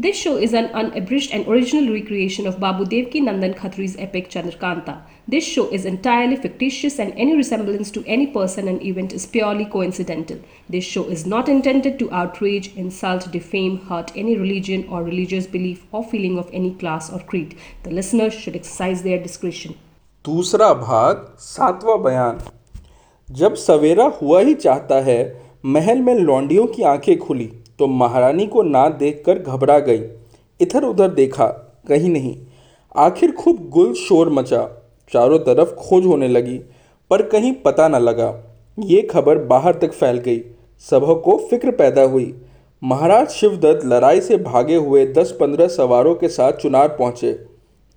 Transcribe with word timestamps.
This 0.00 0.16
show 0.16 0.36
is 0.36 0.52
an 0.52 0.66
unabridged 0.66 1.32
and 1.32 1.48
original 1.48 1.92
recreation 1.92 2.46
of 2.46 2.60
Babu 2.60 2.84
Devki 2.84 3.22
Nandan 3.22 3.54
Khatri's 3.56 3.96
epic 3.98 4.28
Chandrakanta. 4.30 5.00
This 5.26 5.44
show 5.44 5.68
is 5.70 5.84
entirely 5.84 6.36
fictitious 6.36 6.98
and 6.98 7.12
any 7.16 7.34
resemblance 7.34 7.90
to 7.92 8.04
any 8.06 8.26
person 8.26 8.68
and 8.68 8.82
event 8.82 9.12
is 9.12 9.26
purely 9.26 9.64
coincidental. 9.64 10.38
This 10.68 10.84
show 10.84 11.04
is 11.04 11.26
not 11.26 11.48
intended 11.48 11.98
to 11.98 12.12
outrage, 12.12 12.74
insult, 12.76 13.32
defame, 13.32 13.78
hurt 13.88 14.12
any 14.14 14.36
religion 14.36 14.86
or 14.88 15.02
religious 15.02 15.46
belief 15.46 15.84
or 15.92 16.04
feeling 16.04 16.38
of 16.38 16.50
any 16.52 16.74
class 16.74 17.10
or 17.10 17.20
creed. 17.20 17.58
The 17.82 17.90
listeners 17.90 18.34
should 18.34 18.54
exercise 18.54 19.02
their 19.02 19.18
discretion. 19.22 19.74
दूसरा 20.24 20.72
भाग 20.74 21.26
सातवां 21.38 22.02
बयान 22.02 22.40
जब 23.40 23.54
सवेरा 23.54 24.04
हुआ 24.22 24.40
ही 24.40 24.54
चाहता 24.54 25.00
है 25.04 25.20
महल 25.74 26.00
में 26.02 26.14
लौंडियों 26.14 26.66
की 26.66 26.82
आंखें 26.82 27.18
खुली 27.18 27.50
तो 27.81 27.87
महारानी 27.87 28.45
को 28.47 28.61
ना 28.63 28.89
देखकर 28.89 29.39
घबरा 29.39 29.79
गई। 29.79 30.01
इधर 30.59 30.83
उधर 30.83 31.07
देखा, 31.07 31.45
कहीं 31.87 32.09
नहीं। 32.09 32.35
आखिर 32.95 33.31
खूब 33.31 33.69
गुल 33.69 33.93
शोर 33.93 34.29
मचा। 34.29 34.91
चारों 35.11 35.39
तरफ़ 35.39 35.69
खोज 35.69 36.05
होने 36.05 36.27
लगी, 36.27 36.59
पर 37.11 37.21
कहीं 37.21 37.53
पता 37.53 37.87
न 37.87 37.95
लगा। 37.95 38.57
ये 38.79 39.01
खबर 39.01 39.37
बाहर 39.37 39.75
तक 39.75 39.93
फैल 39.93 40.17
गई। 40.17 40.41
सबों 40.79 41.15
को 41.15 41.37
फ़िक्र 41.49 41.71
पैदा 41.71 42.01
हुई। 42.01 42.33
महाराज 42.83 43.29
शिवदत्त 43.29 43.85
लड़ाई 43.85 44.21
से 44.21 44.37
भागे 44.37 44.75
हुए 44.75 45.05
दस 45.05 45.35
पंद्रह 45.39 45.67
सवारों 45.67 46.15
के 46.15 46.27
साथ 46.27 46.53
चुनार 46.53 46.87
पहुँचे। 46.89 47.33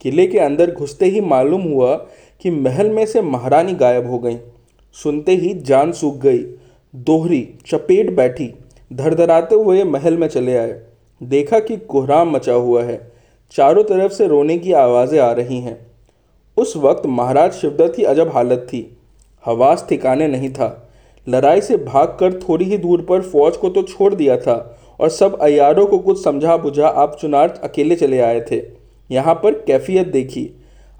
किले 0.00 0.26
के 0.26 0.38
अंदर 0.38 0.70
घुसते 0.70 1.06
ही 1.06 1.20
मालूम 1.20 1.62
हुआ 1.62 1.94
कि 2.42 2.50
महल 2.50 2.90
में 2.90 3.06
से 3.06 3.22
महारानी 3.22 3.74
गायब 3.74 4.10
हो 4.10 4.18
गई। 4.18 4.38
सुनते 4.96 5.36
ही 5.36 5.54
जान 5.54 5.92
सूख 5.92 6.14
गई। 6.14 6.44
दोहरी, 6.94 7.48
चपेट 7.66 8.16
बैठी। 8.16 8.52
धड़धड़ाते 8.94 9.54
हुए 9.54 9.84
महल 9.84 10.16
में 10.16 10.26
चले 10.28 10.56
आए। 10.56 10.80
देखा 11.20 11.58
कि 11.58 11.76
कोहराम 11.76 12.30
मचा 12.30 12.52
हुआ 12.52 12.82
है। 12.82 12.98
चारों 13.52 13.82
तरफ़ 13.84 14.12
से 14.12 14.26
रोने 14.26 14.58
की 14.58 14.72
आवाज़ें 14.72 15.18
आ 15.20 15.30
रही 15.32 15.60
हैं। 15.60 15.76
उस 16.56 16.76
वक्त 16.76 17.06
महाराज 17.06 17.52
शिवदत्त 17.52 17.96
की 17.96 18.02
अजब 18.04 18.30
हालत 18.34 18.66
थी। 18.72 18.86
हवास 19.44 19.86
ठिकाने 19.88 20.28
नहीं 20.28 20.50
था। 20.50 20.68
लड़ाई 21.26 21.60
से 21.60 21.76
भागकर 21.76 22.38
थोड़ी 22.38 22.64
ही 22.64 22.78
दूर 22.78 23.02
पर 23.02 23.20
फौज 23.22 23.56
को 23.56 23.68
तो 23.68 23.82
छोड़ 23.82 24.14
दिया 24.14 24.36
था 24.36 24.56
और 25.00 25.08
सब 25.08 25.38
अयारों 25.40 25.86
को 25.86 25.98
कुछ 25.98 26.22
समझा 26.24 26.56
बुझा 26.56 26.88
आप 26.88 27.16
चुनार 27.20 27.60
अकेले 27.64 27.96
चले 27.96 28.20
आए 28.20 28.40
थे। 28.50 28.62
यहाँ 29.10 29.34
पर 29.34 29.54
कैफियत 29.58 30.06
देखी। 30.06 30.48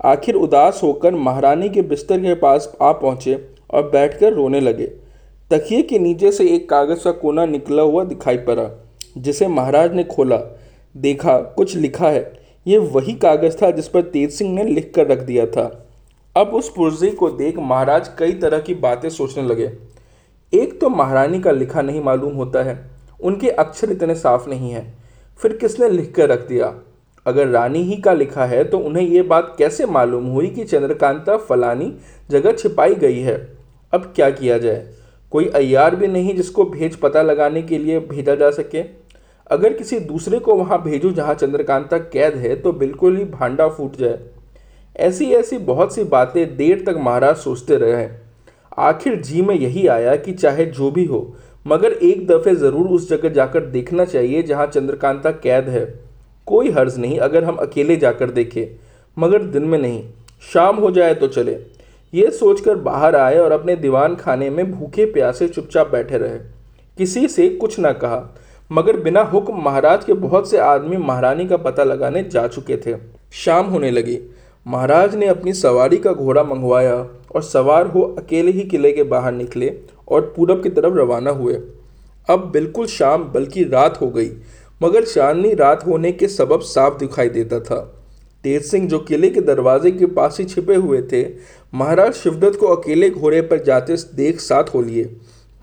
आखिर 0.04 0.34
उदास 0.34 0.80
होकर 0.82 1.14
महारानी 1.14 1.68
के 1.68 1.82
बिस्तर 1.82 2.20
के 2.20 2.34
पास 2.34 2.72
आ 2.82 2.92
पहुँचे 2.92 3.38
और 3.70 3.90
बैठकर 3.90 4.32
रोने 4.32 4.60
लगे। 4.60 4.90
तकिए 5.50 5.82
के 5.82 5.98
नीचे 5.98 6.30
से 6.32 6.44
एक 6.46 6.68
कागज़ 6.70 7.04
का 7.04 7.10
कोना 7.12 7.44
निकला 7.46 7.82
हुआ 7.82 8.04
दिखाई 8.04 8.36
पड़ा, 8.38 8.68
जिसे 9.18 9.46
महाराज 9.48 9.94
ने 9.94 10.04
खोला। 10.04 10.38
देखा, 10.94 11.36
कुछ 11.38 11.76
लिखा 11.76 12.08
है। 12.08 12.32
ये 12.66 12.78
वही 12.78 13.12
कागज़ 13.14 13.56
था 13.62 13.70
जिस 13.70 13.88
पर 13.88 14.02
तेज 14.02 14.30
सिंह 14.30 14.52
ने 14.54 14.64
लिख 14.64 14.92
कर 14.94 15.06
रख 15.06 15.18
दिया 15.18 15.46
था। 15.46 15.64
अब 16.36 16.54
उस 16.54 16.68
पुर्जे 16.68 17.10
को 17.10 17.28
देख 17.30 17.58
महाराज 17.58 18.08
कई 18.18 18.32
तरह 18.32 18.58
की 18.58 18.74
बातें 18.74 19.08
सोचने 19.08 19.42
लगे। 19.42 19.70
एक 20.52 20.80
तो 20.80 20.88
महारानी 20.88 21.40
का 21.40 21.50
लिखा 21.50 21.82
नहीं 21.82 22.00
मालूम 22.00 22.34
होता 22.34 22.62
है। 22.62 22.78
उनके 23.20 23.50
अक्षर 23.50 23.92
इतने 23.92 24.14
साफ़ 24.14 24.48
नहीं 24.48 24.70
हैं। 24.70 24.92
फिर 25.40 25.56
किसने 25.56 25.88
लिख 25.90 26.14
कर 26.14 26.28
रख 26.28 26.48
दिया? 26.48 26.74
अगर 27.26 27.46
रानी 27.46 27.82
ही 27.82 27.96
का 27.96 28.12
लिखा 28.12 28.44
है 28.46 28.64
तो 28.64 28.78
उन्हें 28.78 29.02
ये 29.04 29.22
बात 29.22 29.54
कैसे 29.58 29.86
मालूम 29.86 30.26
हुई 30.26 30.46
कि 30.46 30.64
चंद्रकांता, 30.64 31.36
फलानी 31.36 31.92
जगह 32.30 32.52
छिपाई 32.52 32.94
गई 32.94 33.20
है? 33.20 33.36
अब 33.92 34.12
क्या 34.16 34.30
किया 34.30 34.58
जाए? 34.58 34.86
कोई 35.34 35.46
अयार 35.56 35.94
भी 35.96 36.06
नहीं 36.08 36.34
जिसको 36.34 36.64
भेज 36.66 36.96
पता 36.96 37.22
लगाने 37.22 37.62
के 37.62 37.78
लिए 37.78 37.98
भेजा 38.00 38.34
जा 38.34 38.50
सके। 38.52 38.82
अगर 39.50 39.72
किसी 39.72 39.98
दूसरे 40.02 40.38
को 40.38 40.54
वहाँ 40.54 40.82
भेजूँ 40.82 41.12
जहाँ 41.12 41.34
चंद्रकांता 41.34 41.98
कैद 41.98 42.34
है 42.36 42.54
तो 42.56 42.72
बिल्कुल 42.74 43.16
ही 43.16 43.24
भांडा 43.24 43.68
फूट 43.68 43.96
जाए। 43.96 44.18
ऐसी 44.96 45.30
ऐसी 45.32 45.58
बहुत 45.64 45.94
सी 45.94 46.04
बातें 46.06 46.56
देर 46.56 46.84
तक 46.86 46.96
महाराज 46.98 47.36
सोचते 47.36 47.76
रहे। 47.76 48.08
आखिर 48.78 49.20
जी 49.22 49.42
में 49.42 49.54
यही 49.54 49.86
आया 49.88 50.14
कि 50.16 50.32
चाहे 50.34 50.66
जो 50.66 50.90
भी 50.90 51.04
हो, 51.04 51.36
मगर 51.66 51.92
एक 51.92 52.26
दफ़े 52.26 52.54
ज़रूर 52.56 52.86
उस 52.88 53.08
जगह 53.10 53.28
जाकर 53.30 53.66
देखना 53.68 54.04
चाहिए 54.04 54.42
जहाँ 54.42 54.66
चंद्रकांता 54.66 55.30
कैद 55.32 55.68
है। 55.68 55.84
कोई 56.46 56.70
हर्ज 56.70 56.98
नहीं 56.98 57.18
अगर 57.20 57.44
हम 57.44 57.56
अकेले 57.58 57.96
जाकर 57.96 58.30
देखें, 58.30 58.66
मगर 59.16 59.42
दिन 59.44 59.64
में 59.64 59.78
नहीं। 59.78 60.02
शाम 60.42 60.76
हो 60.76 60.90
जाए 60.90 61.14
तो 61.14 61.28
चले। 61.28 61.58
ये 62.14 62.30
सोचकर 62.30 62.76
बाहर 62.76 63.16
आए 63.16 63.38
और 63.38 63.52
अपने 63.52 63.74
दीवान 63.76 64.14
खाने 64.14 64.50
में 64.50 64.70
भूखे 64.72 65.04
प्यासे 65.04 65.48
चुपचाप 65.48 65.90
बैठे 65.92 66.18
रहे। 66.18 66.36
किसी 66.98 67.28
से 67.28 67.48
कुछ 67.48 67.78
ना 67.78 67.92
कहा, 67.92 68.34
मगर 68.72 68.96
बिना 68.96 69.22
हुक्म 69.22 69.62
महाराज 69.62 70.04
के 70.04 70.12
बहुत 70.12 70.50
से 70.50 70.58
आदमी 70.58 70.96
महारानी 70.96 71.46
का 71.46 71.56
पता 71.56 71.84
लगाने 71.84 72.22
जा 72.22 72.46
चुके 72.46 72.76
थे। 72.76 72.96
शाम 73.32 73.66
होने 73.66 73.90
लगी। 73.90 74.18
महाराज 74.66 75.14
ने 75.14 75.26
अपनी 75.26 75.52
सवारी 75.52 75.96
का 75.96 76.12
घोड़ा 76.12 76.42
मंगवाया 76.42 76.94
और 77.34 77.42
सवार 77.42 77.86
हो 77.86 78.02
अकेले 78.18 78.50
ही 78.50 78.62
किले 78.62 78.92
के 78.92 79.02
बाहर 79.02 79.32
निकले 79.32 79.72
और 80.08 80.32
पूरब 80.36 80.62
की 80.62 80.68
तरफ़ 80.68 80.94
रवाना 80.94 81.30
हुए। 81.30 81.54
अब 82.30 82.50
बिल्कुल 82.52 82.86
शाम, 82.86 83.24
बल्कि 83.24 83.64
रात 83.64 84.00
हो 84.00 84.08
गई, 84.10 84.30
मगर 84.82 85.04
चांदनी 85.04 85.54
रात 85.54 85.86
होने 85.86 86.12
के 86.12 86.28
सबब 86.28 86.60
साफ़ 86.60 86.98
दिखाई 86.98 87.28
देता 87.28 87.60
था। 87.60 88.00
तेज 88.44 88.62
सिंह 88.62 88.88
जो 88.88 88.98
किले 88.98 89.28
के 89.30 89.40
दरवाजे 89.40 89.90
के 89.90 90.06
पास 90.06 90.36
ही 90.38 90.44
छिपे 90.44 90.74
हुए 90.74 91.00
थे 91.02 91.22
महाराज 91.74 92.12
शिवदत्त 92.14 92.58
को 92.58 92.66
अकेले 92.66 93.08
घोड़े 93.10 93.40
पर 93.42 93.62
जाते 93.64 93.94
देख 94.16 94.40
साथ 94.40 94.64
हो 94.64 94.82
लिए। 94.82 95.04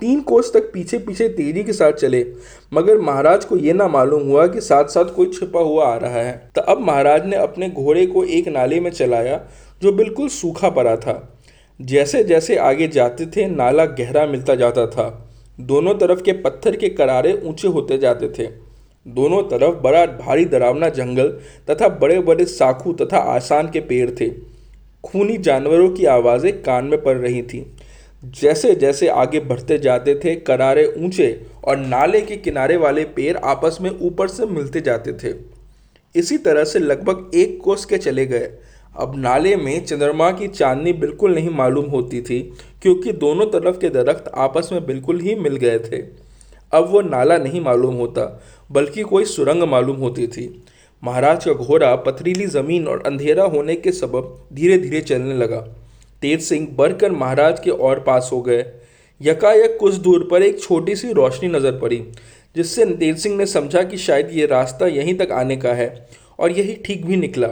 तीन 0.01 0.21
कोस 0.21 0.51
तक 0.53 0.71
पीछे 0.73 0.97
पीछे 0.97 1.27
तेज़ी 1.29 1.63
के 1.63 1.73
साथ 1.73 1.91
चले, 1.91 2.25
मगर 2.73 2.99
महाराज 2.99 3.45
को 3.45 3.57
यह 3.57 3.73
ना 3.73 3.87
मालूम 3.87 4.23
हुआ 4.23 4.47
कि 4.47 4.61
साथ 4.61 4.85
साथ 4.85 5.13
कोई 5.15 5.29
छिपा 5.29 5.59
हुआ 5.59 5.85
आ 5.85 5.95
रहा 5.97 6.21
है। 6.21 6.51
तो 6.55 6.61
अब 6.61 6.79
महाराज 6.79 7.25
ने 7.25 7.35
अपने 7.35 7.69
घोड़े 7.69 8.05
को 8.05 8.23
एक 8.23 8.47
नाले 8.47 8.79
में 8.79 8.91
चलाया, 8.91 9.41
जो 9.81 9.91
बिल्कुल 9.91 10.27
सूखा 10.29 10.69
पड़ा 10.69 10.95
था। 10.95 11.37
जैसे 11.79 12.23
जैसे 12.23 12.55
आगे 12.57 12.87
जाते 12.87 13.25
थे, 13.25 13.45
नाला 13.47 13.85
गहरा 13.85 14.25
मिलता 14.25 14.55
जाता 14.55 14.87
था। 14.87 15.09
दोनों 15.59 15.93
तरफ़ 15.95 16.21
के 16.21 16.31
पत्थर 16.33 16.75
के 16.75 16.89
करारे 16.89 17.41
ऊँचे 17.45 17.67
होते 17.67 17.97
जाते 17.97 18.29
थे। 18.29 18.49
दोनों 19.05 19.43
तरफ़ 19.43 19.81
बड़ा 19.81 20.05
भारी 20.17 20.45
डरावना 20.45 20.89
जंगल 20.91 21.29
तथा 21.69 21.87
बड़े 21.89 22.19
बड़े 22.21 22.45
साखू 22.45 22.93
तथा 22.93 23.17
आसान 23.31 23.69
के 23.69 23.79
पेड़ 23.79 24.09
थे। 24.11 24.29
खूनी 25.03 25.37
जानवरों 25.37 25.89
की 25.89 26.05
आवाज़ें 26.05 26.61
कान 26.63 26.85
में 26.85 27.01
पड़ 27.03 27.17
रही 27.17 27.41
थीं। 27.43 27.63
जैसे 28.41 28.73
जैसे 28.75 29.07
आगे 29.07 29.39
बढ़ते 29.39 29.77
जाते 29.77 30.15
थे, 30.15 30.35
करारे 30.35 30.85
ऊँचे 30.97 31.45
और 31.63 31.77
नाले 31.77 32.21
के 32.21 32.35
किनारे 32.37 32.77
वाले 32.77 33.03
पेड़ 33.05 33.37
आपस 33.37 33.77
में 33.81 33.89
ऊपर 33.91 34.27
से 34.27 34.45
मिलते 34.45 34.81
जाते 34.81 35.13
थे। 35.13 35.33
इसी 36.15 36.37
तरह 36.37 36.63
से 36.63 36.79
लगभग 36.79 37.31
एक 37.35 37.59
कोस 37.61 37.85
के 37.85 37.97
चले 37.97 38.25
गए। 38.25 38.49
अब 38.95 39.13
नाले 39.15 39.55
में 39.55 39.85
चंद्रमा 39.85 40.31
की 40.31 40.47
चांदनी 40.47 40.93
बिल्कुल 40.93 41.33
नहीं 41.35 41.49
मालूम 41.49 41.85
होती 41.85 42.21
थी, 42.21 42.39
क्योंकि 42.81 43.11
दोनों 43.11 43.45
तरफ़ 43.45 43.77
के 43.79 43.89
दरख्त 43.89 44.31
आपस 44.35 44.69
में 44.71 44.85
बिल्कुल 44.85 45.19
ही 45.19 45.35
मिल 45.35 45.55
गए 45.55 45.79
थे। 45.79 46.01
अब 46.71 46.89
वो 46.89 47.01
नाला 47.01 47.37
नहीं 47.37 47.61
मालूम 47.61 47.95
होता, 47.95 48.41
बल्कि 48.71 49.01
कोई 49.01 49.25
सुरंग 49.25 49.63
मालूम 49.63 49.97
होती 49.97 50.27
थी। 50.27 50.63
महाराज 51.03 51.45
का 51.45 51.53
घोड़ा 51.53 51.95
पथरीली 51.97 52.45
ज़मीन 52.47 52.87
और 52.87 53.03
अंधेरा 53.05 53.43
होने 53.45 53.75
के 53.75 53.91
सबब 53.91 54.37
धीरे 54.53 54.77
धीरे 54.77 55.01
चलने 55.01 55.35
लगा। 55.35 55.59
तेज 56.21 56.41
सिंह 56.41 56.67
बढ़कर 56.71 57.11
महाराज 57.11 57.59
के 57.59 57.69
और 57.69 57.99
पास 57.99 58.29
हो 58.33 58.41
गए। 58.41 58.65
यकायक 59.21 59.77
कुछ 59.79 59.95
दूर 59.95 60.27
पर 60.31 60.43
एक 60.43 60.59
छोटी 60.59 60.95
सी 60.95 61.11
रोशनी 61.13 61.49
नज़र 61.49 61.79
पड़ी, 61.79 61.97
जिससे 62.55 62.85
तेज 62.87 63.17
सिंह 63.17 63.35
ने 63.37 63.45
समझा 63.45 63.83
कि 63.83 63.97
शायद 63.97 64.29
ये 64.31 64.45
रास्ता 64.45 64.87
यहीं 64.87 65.15
तक 65.17 65.31
आने 65.31 65.57
का 65.57 65.73
है 65.73 66.07
और 66.39 66.51
यही 66.51 66.75
ठीक 66.85 67.05
भी 67.05 67.17
निकला। 67.17 67.49